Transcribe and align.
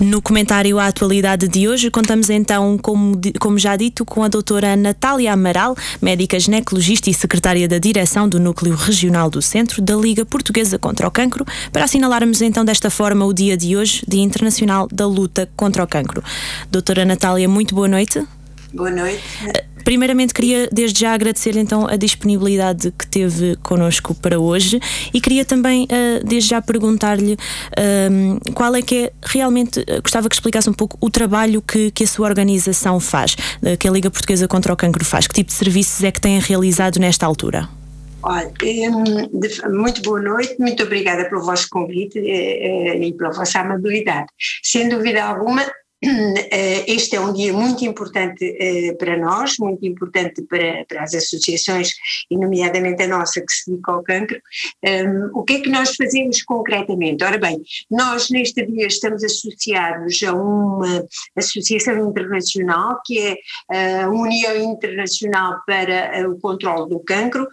No 0.00 0.22
comentário 0.22 0.78
à 0.78 0.86
atualidade 0.86 1.48
de 1.48 1.68
hoje, 1.68 1.90
contamos 1.90 2.30
então, 2.30 2.78
como, 2.78 3.20
como 3.40 3.58
já 3.58 3.74
dito, 3.74 4.04
com 4.04 4.22
a 4.22 4.28
doutora 4.28 4.76
Natália 4.76 5.32
Amaral, 5.32 5.76
médica 6.00 6.38
ginecologista 6.38 7.10
e 7.10 7.14
secretária 7.14 7.66
da 7.66 7.78
direção 7.78 8.28
do 8.28 8.38
Núcleo 8.38 8.76
Regional 8.76 9.28
do 9.28 9.42
Centro 9.42 9.82
da 9.82 9.96
Liga 9.96 10.24
Portuguesa 10.24 10.78
contra 10.78 11.08
o 11.08 11.10
Cancro, 11.10 11.44
para 11.72 11.82
assinalarmos 11.82 12.40
então 12.40 12.64
desta 12.64 12.90
forma 12.90 13.26
o 13.26 13.32
dia 13.32 13.56
de 13.56 13.76
hoje, 13.76 14.04
Dia 14.06 14.22
Internacional 14.22 14.86
da 14.86 15.04
Luta 15.04 15.50
contra 15.56 15.82
o 15.82 15.86
Cancro. 15.86 16.22
Doutora 16.70 17.04
Natália, 17.04 17.48
muito 17.48 17.74
boa 17.74 17.88
noite. 17.88 18.24
Boa 18.72 18.90
noite. 18.90 19.22
Primeiramente, 19.84 20.34
queria 20.34 20.68
desde 20.70 21.00
já 21.00 21.14
agradecer-lhe 21.14 21.60
então 21.60 21.86
a 21.88 21.96
disponibilidade 21.96 22.92
que 22.92 23.06
teve 23.06 23.56
connosco 23.62 24.14
para 24.14 24.38
hoje 24.38 24.78
e 25.14 25.20
queria 25.20 25.46
também 25.46 25.84
uh, 25.84 26.22
desde 26.22 26.50
já 26.50 26.60
perguntar-lhe 26.60 27.32
uh, 27.32 28.52
qual 28.52 28.74
é 28.74 28.82
que 28.82 29.04
é 29.04 29.12
realmente, 29.24 29.80
uh, 29.80 30.02
gostava 30.02 30.28
que 30.28 30.34
explicasse 30.34 30.68
um 30.68 30.74
pouco 30.74 30.98
o 31.00 31.08
trabalho 31.08 31.62
que, 31.62 31.90
que 31.90 32.04
a 32.04 32.06
sua 32.06 32.28
organização 32.28 33.00
faz, 33.00 33.34
que 33.78 33.88
a 33.88 33.90
Liga 33.90 34.10
Portuguesa 34.10 34.46
contra 34.46 34.72
o 34.72 34.76
Cancro 34.76 35.04
faz, 35.06 35.26
que 35.26 35.34
tipo 35.34 35.48
de 35.48 35.54
serviços 35.54 36.04
é 36.04 36.12
que 36.12 36.20
tem 36.20 36.38
realizado 36.38 36.98
nesta 36.98 37.24
altura? 37.24 37.66
Olha, 38.22 38.52
muito 39.70 40.02
boa 40.02 40.20
noite, 40.20 40.56
muito 40.58 40.82
obrigada 40.82 41.28
pelo 41.30 41.40
vosso 41.40 41.68
convite 41.70 42.18
e 42.18 43.14
pela 43.16 43.30
vossa 43.30 43.60
amabilidade. 43.60 44.26
Sem 44.62 44.88
dúvida 44.88 45.24
alguma, 45.24 45.62
eh, 45.62 45.70
este 46.86 47.16
é 47.16 47.20
um 47.20 47.32
dia 47.32 47.52
muito 47.52 47.84
importante 47.84 48.44
eh, 48.44 48.94
para 48.94 49.16
nós, 49.16 49.56
muito 49.58 49.84
importante 49.84 50.42
para, 50.42 50.84
para 50.86 51.02
as 51.02 51.12
associações, 51.14 51.90
e 52.30 52.36
nomeadamente 52.36 53.02
a 53.02 53.08
nossa 53.08 53.40
que 53.40 53.52
se 53.52 53.70
dedica 53.70 53.92
ao 53.92 54.02
cancro. 54.02 54.40
Um, 54.84 55.38
o 55.38 55.42
que 55.42 55.54
é 55.54 55.60
que 55.60 55.68
nós 55.68 55.96
fazemos 55.96 56.42
concretamente? 56.42 57.24
Ora 57.24 57.38
bem, 57.38 57.60
nós 57.90 58.30
neste 58.30 58.64
dia 58.64 58.86
estamos 58.86 59.24
associados 59.24 60.22
a 60.22 60.34
uma 60.34 61.04
associação 61.36 62.08
internacional 62.08 63.00
que 63.04 63.18
é 63.18 64.02
a 64.02 64.08
União 64.08 64.56
Internacional 64.72 65.60
para 65.66 66.28
o 66.28 66.38
Controlo 66.38 66.86
do 66.86 67.00
Cancro, 67.00 67.46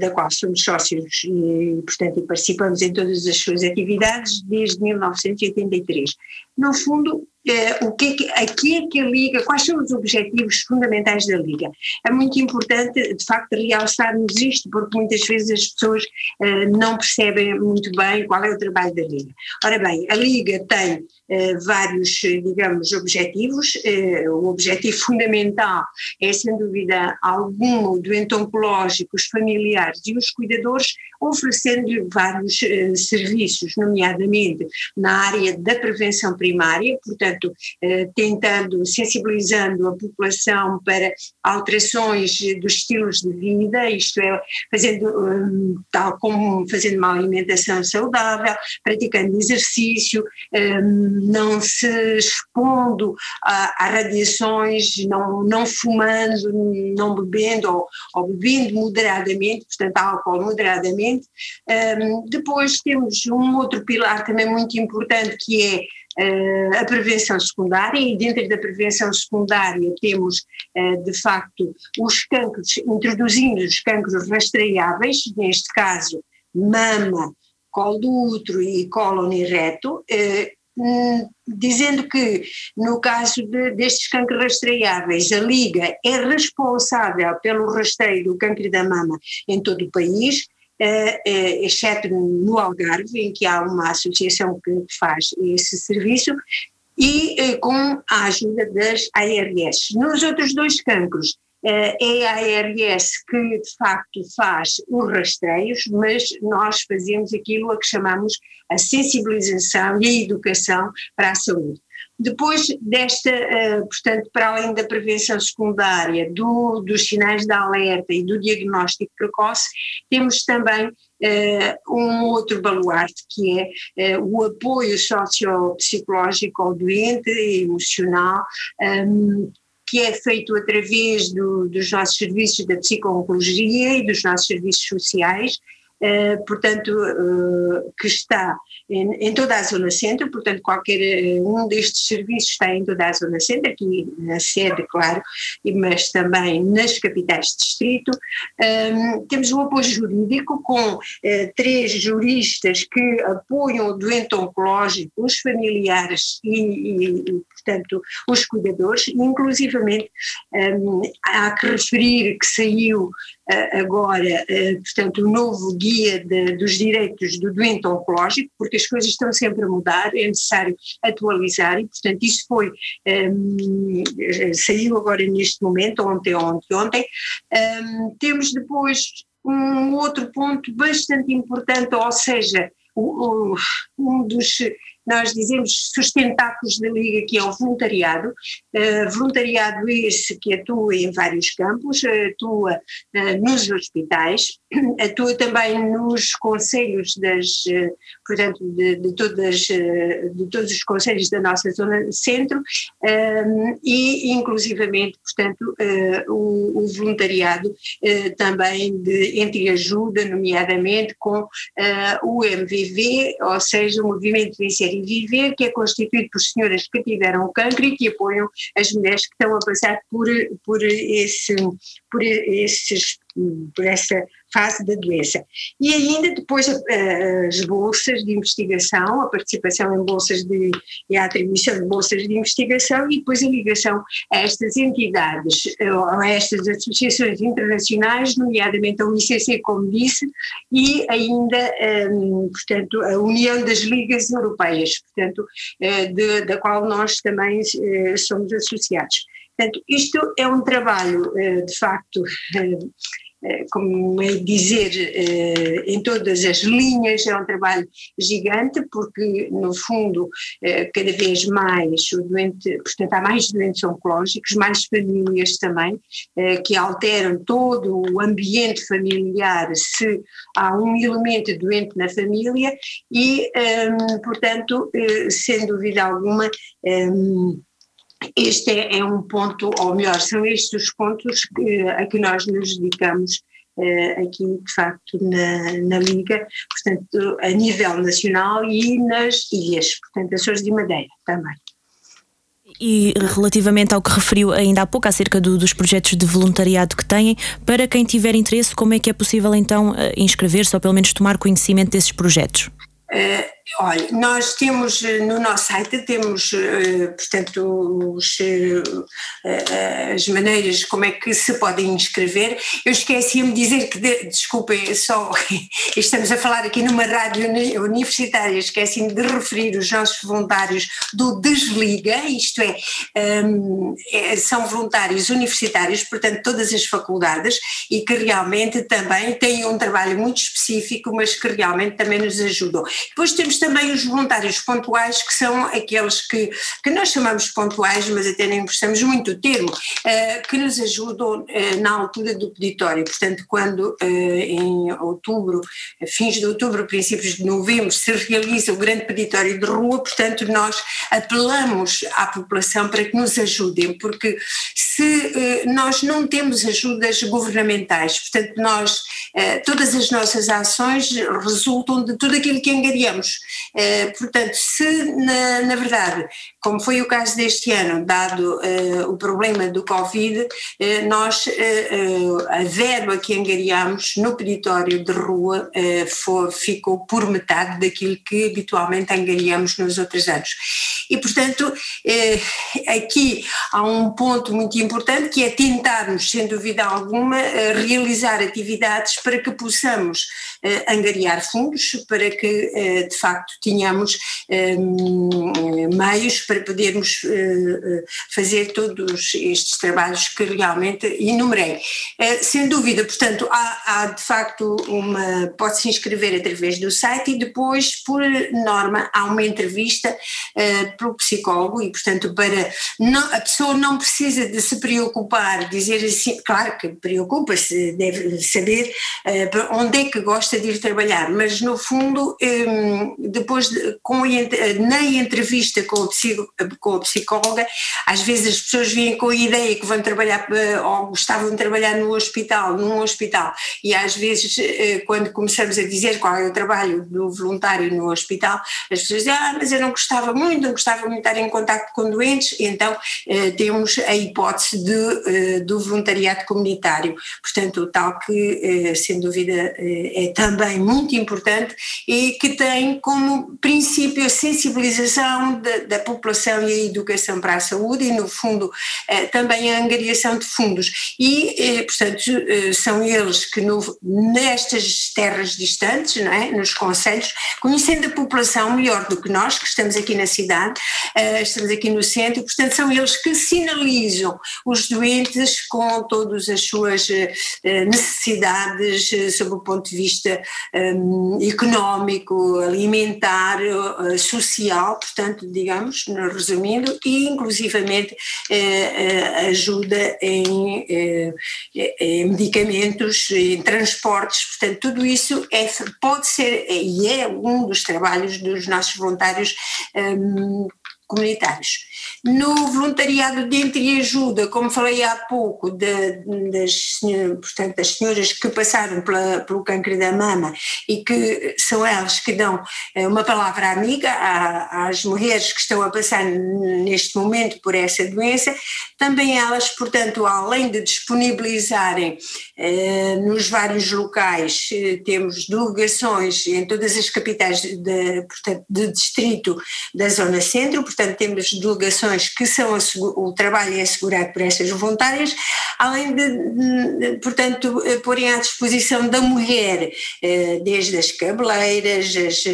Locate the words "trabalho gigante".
257.44-258.82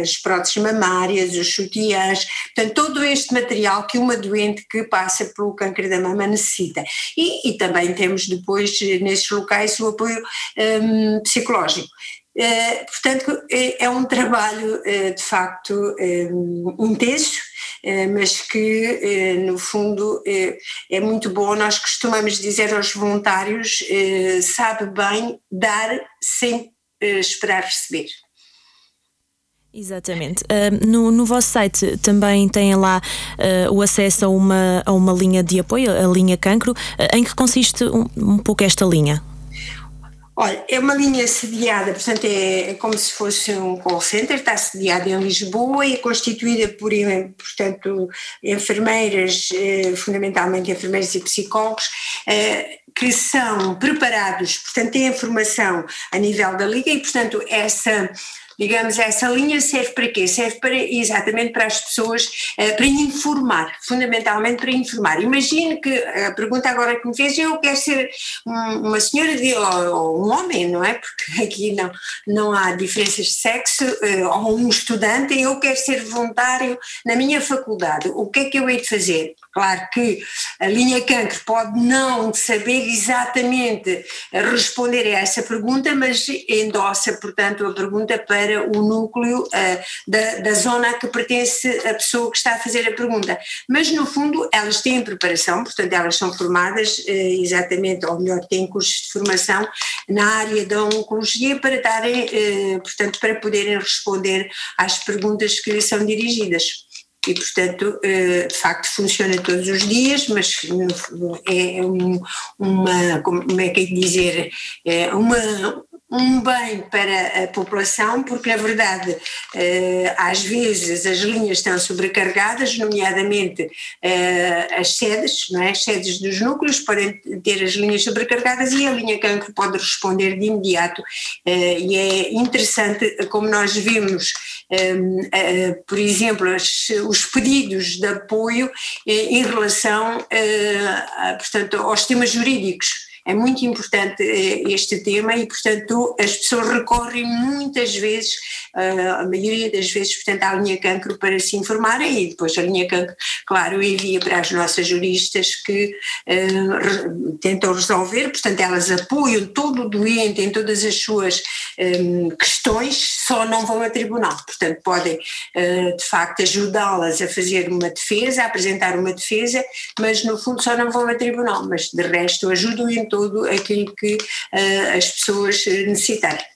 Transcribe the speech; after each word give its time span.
as 0.00 0.16
próteses 0.16 0.56
mamárias, 0.56 1.34
os 1.34 1.54
sutiãs, 1.54 2.26
portanto, 2.54 2.74
todo 2.74 3.04
este 3.04 3.34
material 3.34 3.86
que 3.86 3.98
uma 3.98 4.16
doente 4.16 4.64
que 4.70 4.84
passa 4.84 5.26
pelo 5.36 5.54
câncer 5.54 5.81
da 5.88 6.00
mama 6.00 6.26
necessita. 6.26 6.82
E, 7.16 7.50
e 7.50 7.56
também 7.56 7.94
temos 7.94 8.26
depois, 8.26 8.80
nesses 9.00 9.28
locais, 9.30 9.78
o 9.80 9.88
apoio 9.88 10.22
um, 10.82 11.22
psicológico. 11.22 11.88
Uh, 12.34 12.86
portanto, 12.86 13.42
é, 13.50 13.84
é, 13.84 13.90
um 13.90 14.06
trabalho 14.06 14.80
uh, 14.80 15.14
de 15.14 15.22
facto 15.22 15.74
um, 16.00 16.74
intenso, 16.80 17.38
uh, 17.84 18.10
mas 18.14 18.40
que 18.40 19.36
no 19.44 19.58
fundo 19.58 20.22
é 20.90 21.00
muito 21.00 21.28
bom. 21.28 21.54
Nós 21.54 21.78
costumamos 21.78 22.38
dizer 22.38 22.72
aos 22.72 22.94
voluntários: 22.94 23.82
sabe 24.42 24.86
bem 24.86 25.38
dar 25.50 26.00
sem 26.22 26.72
esperar 27.00 27.64
receber. 27.64 28.06
Exatamente. 29.74 30.44
Uh, 30.44 30.86
no, 30.86 31.10
no 31.10 31.24
vosso 31.24 31.48
site 31.48 31.96
também 31.98 32.46
tem 32.46 32.74
lá 32.74 33.00
uh, 33.38 33.72
o 33.72 33.80
acesso 33.80 34.26
a 34.26 34.28
uma, 34.28 34.82
a 34.84 34.92
uma 34.92 35.14
linha 35.14 35.42
de 35.42 35.60
apoio, 35.60 35.90
a 35.90 36.06
linha 36.12 36.36
Cancro. 36.36 36.72
Uh, 36.72 37.16
em 37.16 37.24
que 37.24 37.34
consiste 37.34 37.84
um, 37.84 38.06
um, 38.16 38.38
pouco 38.38 38.62
esta 38.62 38.84
linha? 38.84 39.22
Olha, 40.36 40.62
é 40.68 40.78
uma 40.78 40.94
linha 40.94 41.26
sediada, 41.26 41.92
portanto 41.92 42.24
é, 42.24 42.70
é, 42.70 42.74
como 42.74 42.96
se 42.96 43.12
fosse 43.12 43.52
um 43.52 43.76
call 43.76 44.00
center, 44.00 44.36
está 44.36 44.56
sediada 44.56 45.08
em 45.08 45.18
Lisboa 45.18 45.86
e 45.86 45.94
é 45.94 45.96
constituída 45.98 46.68
por, 46.68 46.90
portanto, 47.38 48.08
enfermeiras, 48.42 49.50
fundamentalmente 49.96 50.70
enfermeiros 50.70 51.14
e 51.14 51.20
psicólogos, 51.20 51.84
que 52.94 53.12
são 53.12 53.74
preparados, 53.74 54.56
portanto 54.58 54.92
têm 54.92 55.12
formação 55.12 55.84
a 56.10 56.18
nível 56.18 56.56
da 56.56 56.66
liga 56.66 56.90
e, 56.90 57.00
portanto, 57.00 57.42
essa 57.48 58.10
digamos, 58.62 58.96
essa 58.96 59.28
linha 59.28 59.60
serve 59.60 59.90
para 59.90 60.06
quê? 60.06 60.28
Serve 60.28 60.60
para, 60.60 60.76
exatamente 60.76 61.52
para 61.52 61.66
as 61.66 61.80
pessoas, 61.80 62.26
uh, 62.58 62.76
para 62.76 62.86
informar, 62.86 63.76
fundamentalmente 63.82 64.58
para 64.58 64.70
informar. 64.70 65.20
Imagine 65.20 65.80
que 65.80 65.92
a 65.98 66.32
pergunta 66.32 66.70
agora 66.70 67.00
que 67.00 67.08
me 67.08 67.16
fez, 67.16 67.36
eu 67.36 67.58
quero 67.58 67.76
ser 67.76 68.08
um, 68.46 68.88
uma 68.88 69.00
senhora 69.00 69.36
de, 69.36 69.52
ou, 69.54 70.24
um 70.24 70.30
homem, 70.30 70.68
não 70.68 70.84
é? 70.84 70.94
Porque 70.94 71.42
aqui 71.42 71.72
não, 71.72 71.90
não 72.24 72.52
há 72.52 72.70
diferenças 72.76 73.26
de 73.26 73.32
sexo, 73.32 73.84
uh, 73.84 74.28
ou 74.28 74.56
um 74.56 74.68
estudante, 74.68 75.40
eu 75.40 75.58
quero 75.58 75.76
ser 75.76 76.04
voluntário 76.04 76.78
na 77.04 77.16
minha 77.16 77.40
faculdade. 77.40 78.12
O 78.14 78.26
que 78.26 78.40
é 78.40 78.44
que 78.44 78.58
eu 78.60 78.70
hei 78.70 78.80
de 78.80 78.88
fazer? 78.88 79.34
Claro 79.52 79.88
que 79.92 80.22
a 80.60 80.68
linha 80.68 81.00
cancro 81.00 81.40
pode 81.44 81.80
não 81.80 82.32
saber 82.32 82.86
exatamente 82.88 84.04
responder 84.32 85.14
a 85.14 85.20
essa 85.20 85.42
pergunta, 85.42 85.94
mas 85.96 86.26
endossa, 86.48 87.12
portanto, 87.14 87.66
a 87.66 87.74
pergunta 87.74 88.18
para 88.18 88.51
o 88.60 88.82
núcleo 88.82 89.42
uh, 89.42 89.84
da, 90.06 90.36
da 90.36 90.52
zona 90.54 90.90
a 90.90 90.94
que 90.94 91.06
pertence 91.06 91.68
a 91.86 91.94
pessoa 91.94 92.30
que 92.30 92.36
está 92.36 92.54
a 92.54 92.58
fazer 92.58 92.88
a 92.88 92.94
pergunta. 92.94 93.38
Mas, 93.68 93.90
no 93.90 94.06
fundo, 94.06 94.48
elas 94.52 94.80
têm 94.80 95.02
preparação, 95.02 95.64
portanto, 95.64 95.92
elas 95.92 96.16
são 96.16 96.32
formadas 96.32 96.98
uh, 96.98 97.10
exatamente, 97.10 98.06
ou 98.06 98.18
melhor, 98.18 98.40
têm 98.48 98.66
cursos 98.66 99.02
de 99.02 99.12
formação 99.12 99.66
na 100.08 100.26
área 100.38 100.64
da 100.66 100.84
oncologia 100.84 101.58
para 101.58 101.80
darem, 101.80 102.24
uh, 102.24 102.80
portanto, 102.82 103.18
para 103.20 103.34
poderem 103.36 103.78
responder 103.78 104.48
às 104.78 104.98
perguntas 104.98 105.60
que 105.60 105.72
lhes 105.72 105.84
são 105.84 106.04
dirigidas 106.04 106.82
e 107.26 107.34
portanto 107.34 108.00
de 108.02 108.54
facto 108.54 108.86
funciona 108.86 109.40
todos 109.40 109.68
os 109.68 109.86
dias, 109.88 110.26
mas 110.26 110.62
é 111.48 111.80
uma, 112.58 113.22
como 113.22 113.60
é 113.60 113.68
que 113.68 113.80
é 113.80 113.86
dizer, 113.86 114.50
é 114.84 115.14
uma, 115.14 115.36
um 116.12 116.42
bem 116.42 116.82
para 116.90 117.44
a 117.44 117.48
população, 117.48 118.22
porque 118.22 118.50
na 118.50 118.56
verdade 118.58 119.16
eh, 119.54 120.14
às 120.18 120.42
vezes 120.42 121.06
as 121.06 121.18
linhas 121.20 121.58
estão 121.58 121.78
sobrecarregadas, 121.78 122.76
nomeadamente 122.76 123.70
eh, 124.02 124.68
as 124.72 124.96
sedes, 124.98 125.46
não 125.50 125.62
é? 125.62 125.70
as 125.70 125.82
sedes 125.82 126.20
dos 126.20 126.38
núcleos 126.38 126.80
podem 126.80 127.18
ter 127.42 127.64
as 127.64 127.72
linhas 127.72 128.04
sobrecarregadas 128.04 128.72
e 128.72 128.86
a 128.86 128.92
linha 128.92 129.18
cancro 129.18 129.54
pode 129.54 129.78
responder 129.78 130.38
de 130.38 130.46
imediato 130.46 131.02
eh, 131.46 131.78
e 131.78 131.96
é 131.96 132.32
interessante 132.34 133.26
como 133.28 133.48
nós 133.48 133.74
vimos, 133.74 134.34
por 135.86 135.98
exemplo, 135.98 136.46
os 137.08 137.26
pedidos 137.26 137.96
de 137.96 138.06
apoio 138.06 138.70
em 139.06 139.42
relação 139.42 140.18
portanto, 141.38 141.76
aos 141.78 142.06
temas 142.06 142.30
jurídicos 142.30 143.11
é 143.24 143.34
muito 143.34 143.64
importante 143.64 144.22
eh, 144.22 144.62
este 144.72 145.02
tema 145.02 145.34
e, 145.36 145.46
portanto, 145.46 146.16
as 146.18 146.36
pessoas 146.36 146.68
recorrem 146.68 147.24
muitas 147.24 147.94
vezes, 147.94 148.36
eh, 148.76 149.08
a 149.08 149.24
maioria 149.24 149.70
das 149.70 149.90
vezes, 149.90 150.16
portanto, 150.16 150.42
à 150.42 150.54
linha 150.54 150.76
cancro 150.78 151.18
para 151.18 151.38
se 151.38 151.56
informarem 151.56 152.22
e 152.22 152.28
depois 152.30 152.56
a 152.58 152.62
linha 152.62 152.86
cancro, 152.88 153.14
claro, 153.46 153.82
envia 153.82 154.20
para 154.20 154.40
as 154.40 154.50
nossas 154.50 154.86
juristas 154.86 155.56
que 155.56 155.94
uh, 156.28 157.38
tentam 157.40 157.72
resolver, 157.72 158.30
portanto, 158.30 158.60
elas 158.60 158.90
apoiam 158.90 159.46
todo 159.46 159.82
o 159.82 159.88
doente 159.88 160.40
em 160.40 160.50
todas 160.50 160.84
as 160.84 160.94
suas 160.96 161.42
um, 161.78 162.30
questões, 162.30 162.96
só 163.26 163.46
não 163.46 163.66
vão 163.66 163.82
a 163.82 163.90
tribunal, 163.90 164.36
portanto, 164.46 164.80
podem 164.82 165.14
uh, 165.14 165.96
de 165.96 166.04
facto 166.04 166.42
ajudá-las 166.42 167.20
a 167.22 167.28
fazer 167.28 167.68
uma 167.68 167.90
defesa, 167.90 168.42
a 168.42 168.46
apresentar 168.46 168.98
uma 168.98 169.12
defesa, 169.12 169.64
mas 169.98 170.24
no 170.24 170.38
fundo 170.38 170.62
só 170.62 170.76
não 170.76 170.90
vão 170.90 171.08
a 171.08 171.14
tribunal, 171.14 171.66
mas 171.68 171.90
de 171.90 172.02
resto 172.02 172.50
ajudam 172.50 172.88
em 172.90 173.08
todo 173.12 173.44
aquilo 173.44 173.92
que 173.94 174.14
uh, 174.14 174.96
as 174.96 175.10
pessoas 175.10 175.62
necessitarem. 175.66 176.46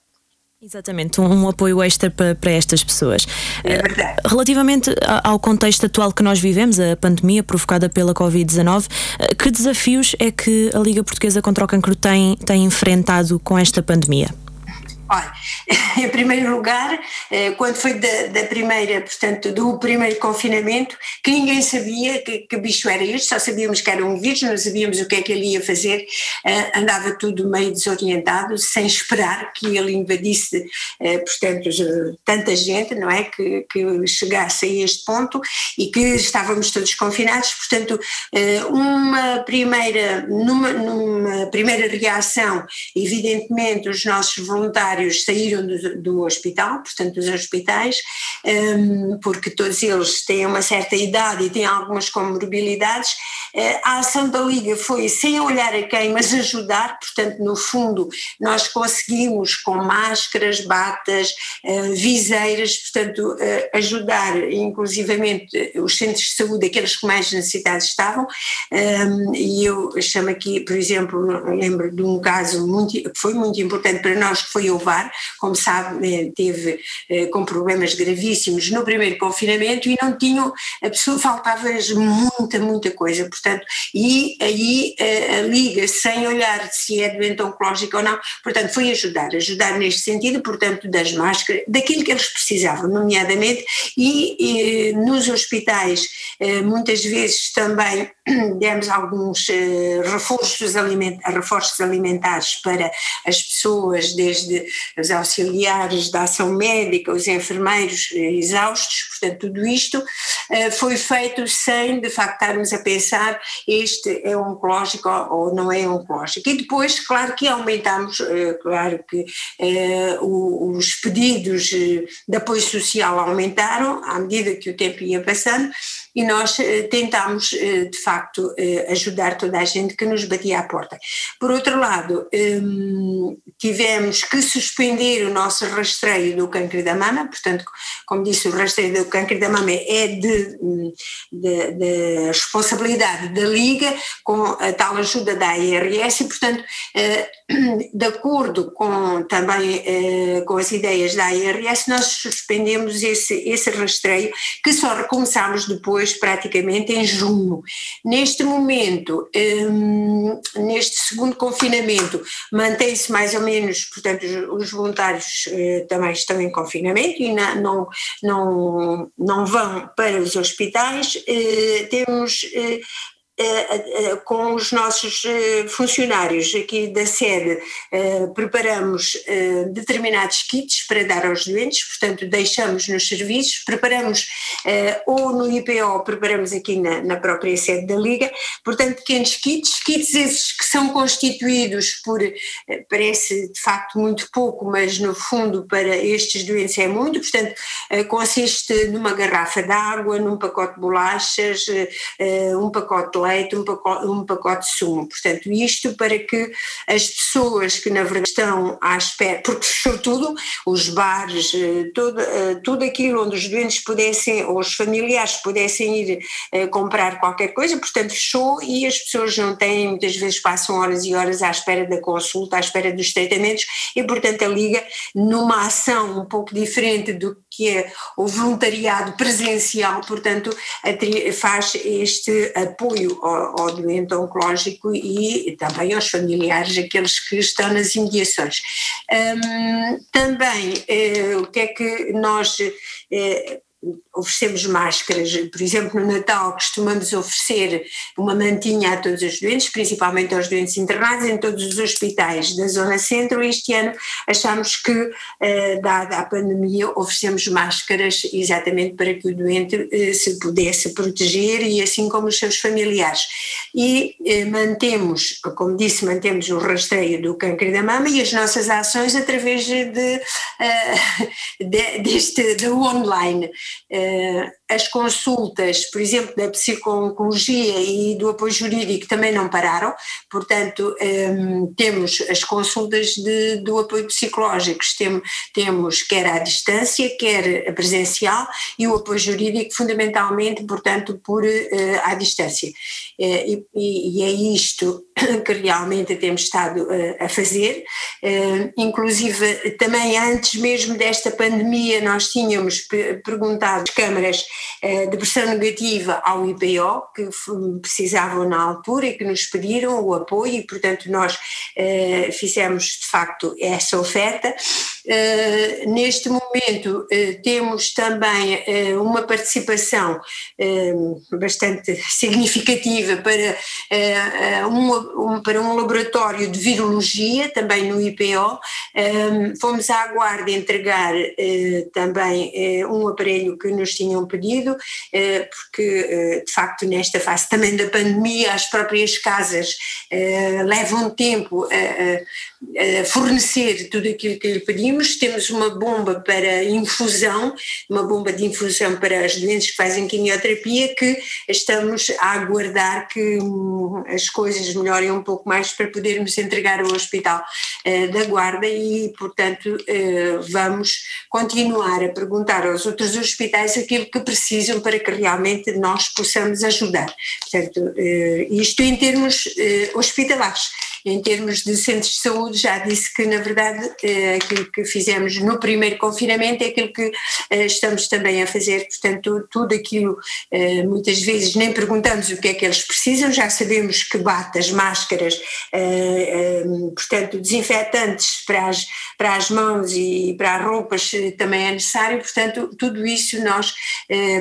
Exatamente, 0.61 1.21
um, 1.21 1.27
um, 1.27 1.49
apoio 1.49 1.83
extra 1.83 2.11
para, 2.11 2.35
para 2.35 2.51
estas 2.51 2.83
pessoas. 2.83 3.27
É 3.63 3.77
verdade. 3.77 4.21
Uh, 4.25 4.29
relativamente 4.29 4.91
ao 5.23 5.39
contexto 5.39 5.85
atual 5.85 6.11
que 6.13 6.23
nós 6.23 6.41
vivemos, 6.41 6.81
a 6.81 6.97
pandemia 6.97 7.43
provocada 7.43 7.91
pela 7.91 8.15
Covid-19, 8.15 8.87
uh, 8.87 9.37
que 9.37 9.51
desafios 9.51 10.17
é 10.19 10.31
que 10.31 10.71
a 10.75 10.79
Liga 10.79 11.05
Portuguesa 11.05 11.43
contra 11.43 11.63
o 11.63 11.69
Cancro 11.69 11.95
tem, 11.95 12.37
tem 12.39 12.65
enfrentado 12.65 13.39
com 13.39 13.59
esta 13.59 13.83
pandemia? 13.83 14.31
Olha, 15.09 15.33
em 16.05 16.09
primeiro 16.09 16.51
lugar, 16.51 16.99
eh, 17.31 17.53
quando 17.53 17.77
foi 17.77 17.95
da, 17.95 18.27
da, 18.27 18.45
primeira, 18.45 19.01
portanto, 19.01 19.53
do 19.53 19.79
primeiro 19.79 20.17
confinamento, 20.17 20.97
que 21.23 21.31
ninguém 21.31 21.63
sabia 21.63 22.21
que, 22.23 22.39
que, 22.41 22.57
bicho 22.57 22.89
era 22.89 23.05
este, 23.05 23.29
só 23.29 23.39
sabíamos 23.39 23.81
que 23.81 23.91
era 23.91 24.05
um 24.05 24.19
vírus, 24.21 24.43
não 24.43 24.59
sabíamos 24.59 25.01
o 25.01 25.07
que 25.07 25.17
é 25.17 25.23
que 25.23 25.31
ele 25.31 25.53
ia 25.53 25.63
fazer, 25.63 26.05
eh, 26.45 26.73
andava 26.75 27.17
tudo 27.17 27.49
meio 27.49 27.71
desorientado, 27.71 28.59
sem 28.59 28.85
esperar 28.85 29.53
que 29.53 29.77
ele 29.77 29.93
invadisse, 29.93 30.67
eh, 31.01 31.19
portanto, 31.19 31.71
tanta 32.25 32.57
gente, 32.57 32.95
não 32.97 33.09
é, 33.11 33.25
que, 33.25 33.65
que 33.71 34.07
chegasse 34.09 34.67
a 34.67 34.85
este 34.85 35.05
ponto 35.05 35.41
e 35.79 35.87
que 35.87 36.01
estávamos 36.17 36.73
todos 36.73 36.95
confinados, 36.95 37.53
portanto, 37.55 38.01
uma 38.71 39.39
primeira, 39.45 40.27
numa, 40.29 40.73
numa 40.73 41.47
primeira 41.47 41.87
reação, 41.89 42.67
evidentemente, 42.95 43.89
os 43.89 44.05
nossos 44.05 44.45
voluntários 44.45 44.96
voluntários 44.97 45.25
saíram 45.25 45.67
do, 45.67 46.03
do 46.03 46.23
hospital, 46.23 46.83
portanto 46.83 47.15
dos 47.15 47.29
hospitais, 47.29 47.97
um, 48.45 49.19
porque 49.21 49.51
todos 49.51 49.83
eles 49.83 50.25
têm 50.25 50.47
uma 50.47 50.63
certa 50.63 50.97
idade 50.97 51.45
e 51.45 51.51
têm 51.51 51.65
algumas 51.65 52.09
comorbilidades. 52.09 53.11
Uh, 53.55 53.81
a 53.85 53.99
ação 53.99 54.29
da 54.29 54.41
Liga 54.41 54.77
foi 54.77 55.09
sem 55.09 55.41
olhar 55.41 55.75
a 55.75 55.83
quem, 55.83 56.13
mas 56.13 56.33
ajudar, 56.33 56.99
portanto 56.99 57.39
no 57.43 57.57
fundo 57.57 58.09
nós 58.41 58.69
conseguimos 58.69 59.57
com 59.57 59.75
máscaras, 59.77 60.61
batas, 60.61 61.31
uh, 61.65 61.95
viseiras, 61.95 62.77
portanto 62.77 63.33
uh, 63.33 63.77
ajudar 63.77 64.37
inclusivamente 64.53 65.73
os 65.77 65.97
centros 65.97 66.25
de 66.25 66.35
saúde, 66.35 66.67
aqueles 66.67 66.97
que 66.97 67.07
mais 67.07 67.33
necessitados 67.33 67.87
estavam, 67.87 68.27
um, 68.73 69.35
e 69.35 69.65
eu 69.65 69.91
chamo 70.01 70.31
aqui, 70.31 70.61
por 70.61 70.77
exemplo, 70.77 71.21
lembro 71.55 71.95
de 71.95 72.03
um 72.03 72.21
caso 72.21 72.67
muito, 72.67 72.93
que 72.93 73.11
foi 73.17 73.35
muito 73.35 73.61
importante 73.61 74.03
para 74.03 74.15
nós, 74.15 74.43
que 74.43 74.53
foi 74.53 74.71
o 74.71 74.79
salvar, 74.87 75.11
como 75.39 75.57
sabe, 75.57 76.33
teve 76.35 76.79
com 77.33 77.45
problemas 77.45 77.95
gravíssimos 77.95 78.71
no 78.71 78.85
primeiro 78.85 79.19
confinamento 79.19 79.89
e 79.89 79.99
não 80.01 80.17
tinham, 80.17 80.53
faltava-lhes 81.21 81.91
muita, 81.91 82.59
muita 82.61 82.91
coisa, 82.93 83.29
portanto, 83.29 83.67
e 83.93 84.37
aí 84.41 84.95
a, 85.01 85.39
a 85.39 85.43
Liga, 85.43 85.89
sem 85.89 86.27
olhar 86.27 86.69
se 86.71 87.03
é 87.03 87.11
doente 87.11 87.43
oncológico 87.43 87.97
ou 87.97 88.03
não, 88.03 88.19
portanto, 88.43 88.73
foi 88.73 88.91
ajudar, 88.91 89.35
ajudar 89.35 89.79
neste 89.79 90.03
sentido, 90.03 90.41
portanto, 90.41 90.89
das 90.89 91.13
máscaras, 91.13 91.63
daquilo 91.67 92.05
que 92.05 92.13
eles 92.13 92.29
precisavam, 92.29 92.89
nomeadamente, 92.89 93.65
e, 93.97 94.91
e 94.91 94.93
nos 94.93 95.29
hospitais, 95.29 96.09
muitas 96.65 97.05
vezes 97.05 97.53
também 97.53 98.11
demos 98.59 98.89
alguns 98.89 99.47
reforços, 100.05 100.77
aliment, 100.77 101.19
reforços 101.25 101.81
alimentares 101.81 102.57
para 102.57 102.91
as 103.25 103.43
pessoas, 103.43 104.15
desde 104.15 104.67
os 104.99 105.11
auxiliares 105.11 106.11
da 106.11 106.23
ação 106.23 106.51
médica, 106.51 107.13
os 107.13 107.27
enfermeiros 107.27 108.11
exaustos, 108.13 109.05
portanto, 109.11 109.41
tudo 109.41 109.67
isto 109.67 110.03
foi 110.73 110.97
feito 110.97 111.47
sem, 111.49 112.01
de 112.01 112.11
facto, 112.11 112.43
estarmos 112.43 112.73
a 112.73 112.79
pensar 112.79 113.41
este 113.67 114.21
é 114.25 114.37
oncológico 114.37 115.09
ou 115.09 115.55
não 115.55 115.73
é 115.73 115.89
oncológico. 115.89 116.49
E 116.49 116.55
depois, 116.59 117.01
claro 117.01 117.35
que 117.35 117.49
aumentamos, 117.49 118.19
claro 118.63 119.05
que 119.09 119.25
os 120.21 120.95
pedidos 120.97 121.71
de 121.71 122.37
apoio 122.37 122.63
social 122.63 123.19
aumentaram 123.19 124.03
à 124.05 124.19
medida 124.19 124.55
que 124.57 124.71
o 124.71 124.77
tempo 124.77 125.03
ia 125.03 125.23
passando 125.23 125.71
e 126.17 126.25
nós 126.25 126.57
tentámos, 126.91 127.51
de 127.51 127.99
facto, 128.03 128.55
ajudar 128.89 129.37
toda 129.37 129.59
a 129.59 129.65
gente 129.65 129.95
que 129.95 130.07
nos 130.07 130.25
batia 130.25 130.61
à 130.61 130.63
porta. 130.63 130.99
Por 131.39 131.51
outro 131.51 131.79
lado, 131.79 132.27
hum, 132.33 133.37
tivemos 133.59 134.25
que 134.25 134.41
suspender 134.41 135.27
o 135.27 135.33
nosso 135.33 135.67
rastreio 135.67 136.37
do 136.37 136.49
câncer 136.49 136.83
da 136.83 136.95
mama, 136.95 137.27
portanto, 137.27 137.65
como 138.07 138.23
disse, 138.23 138.49
o 138.49 138.53
rastreio 138.53 138.95
do 138.95 139.05
câncer 139.07 139.39
da 139.39 139.49
mama 139.49 139.71
é 139.71 140.09
de, 140.09 140.59
de, 141.33 141.73
de 141.73 142.27
responsabilidade 142.29 143.29
da 143.35 143.43
Liga, 143.43 143.95
com 144.25 144.43
a 144.45 144.73
tal 144.73 144.97
ajuda 144.97 145.35
da 145.35 145.49
ARS, 145.49 146.21
e, 146.21 146.25
portanto, 146.25 146.65
eh, 146.95 147.29
de 147.93 148.07
acordo 148.07 148.73
com 148.73 149.23
também 149.25 149.83
eh, 149.85 150.41
com 150.43 150.57
as 150.57 150.73
ideias 150.73 151.15
da 151.15 151.27
ARS, 151.27 151.87
nós 151.87 152.07
suspendemos 152.07 153.03
esse, 153.03 153.35
esse 153.49 153.71
rastreio, 153.71 154.33
que 154.63 154.73
só 154.73 154.95
recomeçámos 154.95 155.67
depois, 155.67 156.06
praticamente 156.13 156.93
em 156.93 157.05
junho. 157.05 157.63
Neste 158.05 158.45
momento, 158.45 159.29
hum, 159.35 160.41
neste 160.57 160.97
segundo 161.03 161.37
confinamento, 161.37 162.23
mantém-se 162.53 163.11
mais 163.11 163.35
ou 163.35 163.41
menos, 163.41 163.85
portanto, 163.85 164.25
os, 164.53 164.71
voluntários 164.71 165.45
eh, 165.49 165.87
também 165.89 166.13
estão 166.13 166.41
em 166.41 166.51
confinamento 166.51 167.23
e 167.23 167.33
não, 167.33 167.55
não, 167.57 167.89
não, 168.23 169.11
não 169.19 169.47
vão 169.47 169.89
para 169.97 170.19
os 170.21 170.37
hospitais. 170.37 171.23
Eh, 171.27 171.87
temos 171.91 172.51
eh, 172.55 172.81
com 174.25 174.55
os 174.55 174.73
nossos 174.73 175.23
eh, 175.27 175.69
funcionários 175.69 176.55
aqui 176.55 176.89
da 176.89 177.05
sede, 177.05 177.61
preparamos 178.35 179.17
determinados 179.73 180.43
kits 180.43 180.87
para 180.87 181.05
dar 181.05 181.27
aos 181.27 181.47
doentes, 181.47 181.85
portanto, 181.85 182.27
deixamos 182.27 182.89
nos 182.89 183.09
serviços, 183.09 183.63
preparamos 183.65 184.27
ou 185.07 185.33
no 185.33 185.51
IPO, 185.51 186.03
preparamos 186.05 186.53
aqui 186.53 186.81
na, 186.81 187.03
na 187.03 187.17
própria 187.17 187.57
sede 187.57 187.87
da 187.87 187.97
Liga, 187.97 188.31
portanto, 188.65 188.97
pequenos 188.97 189.37
kits, 189.37 189.83
kits 189.83 190.15
esses 190.15 190.53
que 190.53 190.65
são 190.65 190.89
constituídos 190.91 192.01
por, 192.05 192.21
parece 192.89 193.53
de 193.53 193.61
facto 193.61 193.99
muito 193.99 194.29
pouco, 194.33 194.65
mas 194.65 194.99
no 194.99 195.15
fundo 195.15 195.67
para 195.67 195.97
estes 195.97 196.45
doentes 196.45 196.79
é 196.79 196.89
muito, 196.89 197.21
portanto, 197.21 197.55
consiste 198.09 198.87
numa 198.87 199.13
garrafa 199.13 199.63
de 199.63 199.73
água, 199.73 200.19
num 200.19 200.39
pacote 200.39 200.75
de 200.75 200.81
bolachas, 200.81 201.67
um 202.61 202.71
pacote 202.71 203.13
de 203.13 203.26
leite, 203.27 203.57
um 203.57 203.65
pacote, 203.65 204.07
um 204.07 204.25
pacote 204.25 204.67
de 204.67 204.73
sumo. 204.77 205.09
Portanto, 205.09 205.51
isto 205.53 205.95
para 205.95 206.19
que 206.19 206.51
as 206.87 207.09
pessoas 207.09 207.79
que 207.79 207.91
na 207.91 208.03
verdade 208.03 208.29
estão 208.29 208.79
à 208.81 208.97
espera, 208.97 209.41
porque 209.43 209.67
fechou 209.67 209.99
tudo, 209.99 210.35
os 210.67 210.89
bares, 210.89 211.53
eh, 211.55 211.91
tudo, 211.95 212.21
eh, 212.21 212.61
tudo 212.65 212.85
aquilo 212.85 213.25
onde 213.25 213.37
os 213.37 213.49
doentes 213.49 213.81
pudessem, 213.81 214.45
ou 214.45 214.59
os 214.59 214.75
familiares 214.75 215.37
pudessem 215.37 216.01
ir 216.01 216.19
eh, 216.53 216.67
comprar 216.67 217.21
qualquer 217.21 217.49
coisa, 217.49 217.77
portanto 217.79 218.11
fechou 218.11 218.63
e 218.63 218.87
as 218.87 218.99
pessoas 218.99 219.37
não 219.37 219.57
têm, 219.57 219.89
muitas 219.89 220.17
vezes 220.17 220.41
passam 220.41 220.77
horas 220.77 221.05
e 221.05 221.15
horas 221.15 221.43
à 221.43 221.51
espera 221.51 221.87
da 221.87 222.01
consulta, 222.01 222.57
à 222.57 222.61
espera 222.61 222.93
dos 222.93 223.13
tratamentos 223.13 223.67
e 223.95 224.03
portanto 224.03 224.43
a 224.43 224.49
Liga, 224.49 224.83
numa 225.15 225.67
ação 225.67 226.21
um 226.21 226.25
pouco 226.25 226.55
diferente 226.55 227.13
do 227.13 227.37
que 227.57 227.69
é 227.69 227.93
o 228.17 228.27
voluntariado 228.27 229.13
presencial, 229.13 230.01
portanto 230.03 230.55
faz 231.33 231.75
este 231.75 232.53
apoio 232.55 233.19
ao, 233.23 233.61
ao 233.61 233.75
doente 233.75 234.15
oncológico 234.15 234.95
e 234.95 235.57
também 235.59 235.95
aos 235.95 236.09
familiares, 236.09 236.77
aqueles 236.77 237.19
que 237.19 237.37
estão 237.39 237.73
nas 237.73 237.95
imediações. 237.95 238.61
Um, 239.11 239.99
também, 240.13 240.75
uh, 240.75 241.43
o 241.43 241.47
que 241.47 241.61
é 241.61 241.67
que 241.69 242.13
nós 242.13 242.59
uh, 242.59 243.66
oferecemos 244.15 244.67
máscaras, 244.67 245.31
por 245.53 245.61
exemplo, 245.61 246.01
no 246.01 246.13
Natal 246.13 246.53
costumamos 246.53 247.13
oferecer 247.13 247.85
uma 248.17 248.35
mantinha 248.35 248.93
a 248.93 248.97
todos 248.97 249.23
os 249.23 249.41
doentes, 249.41 249.69
principalmente 249.69 250.35
aos 250.35 250.49
doentes 250.49 250.77
internados 250.77 251.29
em 251.29 251.37
todos 251.37 251.63
os 251.65 251.79
hospitais 251.79 252.57
da 252.57 252.67
Zona 252.69 252.99
Centro. 252.99 253.43
Este 253.43 253.75
ano 253.75 253.93
achamos 254.27 254.77
que, 254.77 255.11
eh, 255.41 255.81
dada 255.81 256.19
a 256.19 256.25
pandemia, 256.25 256.91
oferecemos 256.97 257.47
máscaras 257.49 258.23
exatamente 258.33 258.95
para 258.95 259.15
que 259.15 259.29
o 259.29 259.37
doente 259.37 259.89
eh, 259.93 260.15
se 260.15 260.39
pudesse 260.39 260.95
proteger 260.95 261.63
e 261.63 261.83
assim 261.83 262.09
como 262.09 262.29
os 262.29 262.39
seus 262.39 262.59
familiares. 262.59 263.27
E 263.75 264.17
eh, 264.25 264.45
mantemos, 264.45 265.41
como 265.57 265.77
disse, 265.77 266.05
mantemos 266.05 266.49
o 266.49 266.59
rastreio 266.59 267.21
do 267.21 267.35
câncer 267.35 267.73
da 267.73 267.83
mama 267.83 268.09
e 268.09 268.21
as 268.21 268.33
nossas 268.33 268.69
ações 268.71 269.15
através 269.15 269.67
de, 269.67 269.85
de 271.61 271.99
deste 271.99 272.55
do 272.57 272.81
online. 272.81 273.51
Eh, 273.89 274.51
as 274.69 274.89
consultas, 274.89 275.85
por 275.91 276.01
exemplo, 276.01 276.35
da 276.37 276.49
psicologia 276.49 277.81
e 277.81 278.17
do 278.17 278.31
apoio 278.31 278.53
jurídico 278.53 279.07
também 279.07 279.33
não 279.33 279.49
pararam, 279.49 279.95
portanto, 280.31 280.95
um, 281.01 281.73
temos 281.75 282.21
as 282.29 282.43
consultas 282.43 283.15
de, 283.15 283.59
do 283.59 283.79
apoio 283.79 284.07
psicológico, 284.07 284.81
temos, 284.99 285.23
temos 285.55 286.03
quer 286.03 286.27
à 286.27 286.39
distância, 286.41 287.17
quer 287.17 287.73
presencial, 287.75 288.47
e 288.79 288.89
o 288.89 288.97
apoio 288.97 289.19
jurídico 289.19 289.75
fundamentalmente, 289.75 290.65
portanto, 290.65 291.21
por 291.25 291.45
uh, 291.45 292.01
à 292.03 292.15
distância. 292.15 292.69
Uh, 293.19 293.65
e, 293.75 294.21
e, 294.21 294.23
é 294.23 294.31
isto 294.31 295.05
que 295.45 295.53
realmente 295.53 296.17
temos 296.17 296.43
estado 296.43 296.83
uh, 296.83 297.17
a 297.25 297.29
fazer, 297.29 297.85
inclusive 298.77 299.71
também 299.79 300.19
antes 300.19 300.61
mesmo 300.61 300.97
desta 300.97 301.31
pandemia 301.31 302.01
nós 302.01 302.29
tínhamos 302.29 302.87
perguntado 303.25 303.85
às 303.85 303.91
câmaras 303.91 304.45
eh, 304.45 304.56
de 305.11 305.17
pressão 305.17 305.47
negativa 305.47 306.21
ao 306.25 306.49
IPO, 306.49 307.13
que 307.15 307.29
precisavam 307.81 308.49
na 308.49 308.61
altura 308.61 309.07
e 309.07 309.17
que 309.17 309.25
nos 309.25 309.47
pediram 309.47 310.01
o 310.03 310.15
apoio, 310.15 310.55
e 310.55 310.67
portanto 310.67 311.11
nós 311.11 311.39
eh, 311.77 312.31
fizemos 312.33 312.85
de 313.01 313.07
facto 313.07 313.55
essa 313.61 313.99
oferta. 313.99 314.55
Eh, 315.09 315.85
neste 315.87 316.29
momento 316.29 317.07
temos 317.43 317.93
também 317.93 318.65
uma 319.01 319.23
participação 319.23 320.21
bastante 321.33 321.95
significativa 322.11 323.17
para, 323.19 324.67
um, 324.67 325.43
para 325.43 325.61
um 325.61 325.77
laboratório 325.77 326.51
de 326.51 326.59
virologia, 326.59 327.49
também 327.51 327.91
no 327.91 328.01
IPO. 328.01 328.59
fomos 329.61 329.89
à 329.91 330.09
Guarda 330.09 330.51
entregar 330.51 331.15
também 331.93 332.85
um 332.87 333.09
aparelho 333.09 333.59
que 333.59 333.69
nos 333.69 333.95
tinham 333.95 334.27
pedido 334.27 334.77
porque 335.11 336.43
de 336.45 336.53
facto 336.53 336.87
nesta 336.87 337.21
fase 337.21 337.49
também 337.49 337.77
da 337.77 337.89
pandemia 337.89 338.53
as 338.53 338.69
próprias 338.69 339.19
casas 339.19 339.77
levam 340.65 341.11
tempo 341.11 341.65
a, 341.65 342.56
fornecer 343.07 343.89
tudo 343.91 344.09
aquilo 344.09 344.39
que 344.39 344.53
lhe 344.53 344.61
pedimos. 344.61 345.19
Temos 345.19 345.51
uma 345.51 345.71
bomba 345.71 346.21
para 346.21 346.65
infusão, 346.65 347.55
uma 347.89 348.03
bomba 348.03 348.33
de 348.33 348.45
infusão 348.45 348.97
para 348.97 349.25
as 349.25 349.37
doentes 349.37 349.71
que 349.71 349.77
fazem 349.77 350.09
quimioterapia 350.09 350.95
que 350.95 351.19
estamos 351.49 352.11
a 352.19 352.33
aguardar 352.33 353.09
que 353.09 353.39
hum, 353.39 354.05
as 354.09 354.29
coisas 354.29 354.75
melhorem 354.75 355.11
um 355.11 355.23
pouco 355.23 355.49
mais 355.49 355.73
para 355.73 355.89
podermos 355.89 356.37
entregar 356.39 356.81
ao 356.81 356.93
Hospital 356.93 357.43
da 358.13 358.25
Guarda 358.25 358.67
e, 358.67 359.13
portanto, 359.17 359.77
vamos 360.51 361.03
continuar 361.31 362.03
a 362.05 362.09
perguntar 362.09 362.67
aos 362.67 362.87
outros 362.87 363.17
hospitais 363.17 363.77
aquilo 363.77 364.07
que 364.07 364.21
precisam 364.21 364.81
para 364.81 364.99
que 364.99 365.11
realmente 365.11 365.73
nós 365.73 366.09
possamos 366.09 366.63
ajudar. 366.65 367.15
Portanto, 367.51 367.93
eh, 367.97 368.47
isto 368.51 368.83
em 368.83 368.97
termos 368.97 369.49
eh, 369.59 369.91
hospitalares. 369.95 370.71
Em 371.07 371.23
termos 371.23 371.63
de 371.63 371.77
centros 371.77 372.15
de 372.15 372.21
saúde, 372.21 372.59
já 372.59 372.79
disse 372.81 373.15
que, 373.15 373.25
na 373.27 373.39
verdade, 373.39 373.89
aquilo 374.37 374.71
que 374.73 374.85
fizemos 374.85 375.39
no 375.39 375.61
primeiro 375.61 375.99
confinamento 375.99 376.65
é 376.65 376.67
aquilo 376.67 376.93
que 376.93 377.13
estamos 377.51 378.09
também 378.09 378.43
a 378.43 378.47
fazer, 378.47 378.89
portanto, 378.89 379.47
tudo 379.51 379.73
aquilo, 379.73 380.19
muitas 380.89 381.23
vezes 381.23 381.55
nem 381.55 381.73
perguntamos 381.73 382.29
o 382.31 382.37
que 382.39 382.49
é 382.49 382.55
que 382.55 382.65
eles 382.65 382.83
precisam, 382.83 383.31
já 383.31 383.49
sabemos 383.49 384.03
que 384.03 384.19
batas, 384.19 384.73
máscaras, 384.73 385.41
portanto, 386.97 387.39
desinfetantes 387.39 388.45
para 388.45 388.67
as, 388.67 388.87
para 389.17 389.37
as 389.37 389.49
mãos 389.49 389.93
e 389.93 390.35
para 390.37 390.57
as 390.57 390.65
roupas 390.65 391.13
também 391.39 391.69
é 391.69 391.71
necessário, 391.71 392.19
portanto, 392.19 392.71
tudo 392.77 393.07
isso 393.07 393.41
nós, 393.45 393.73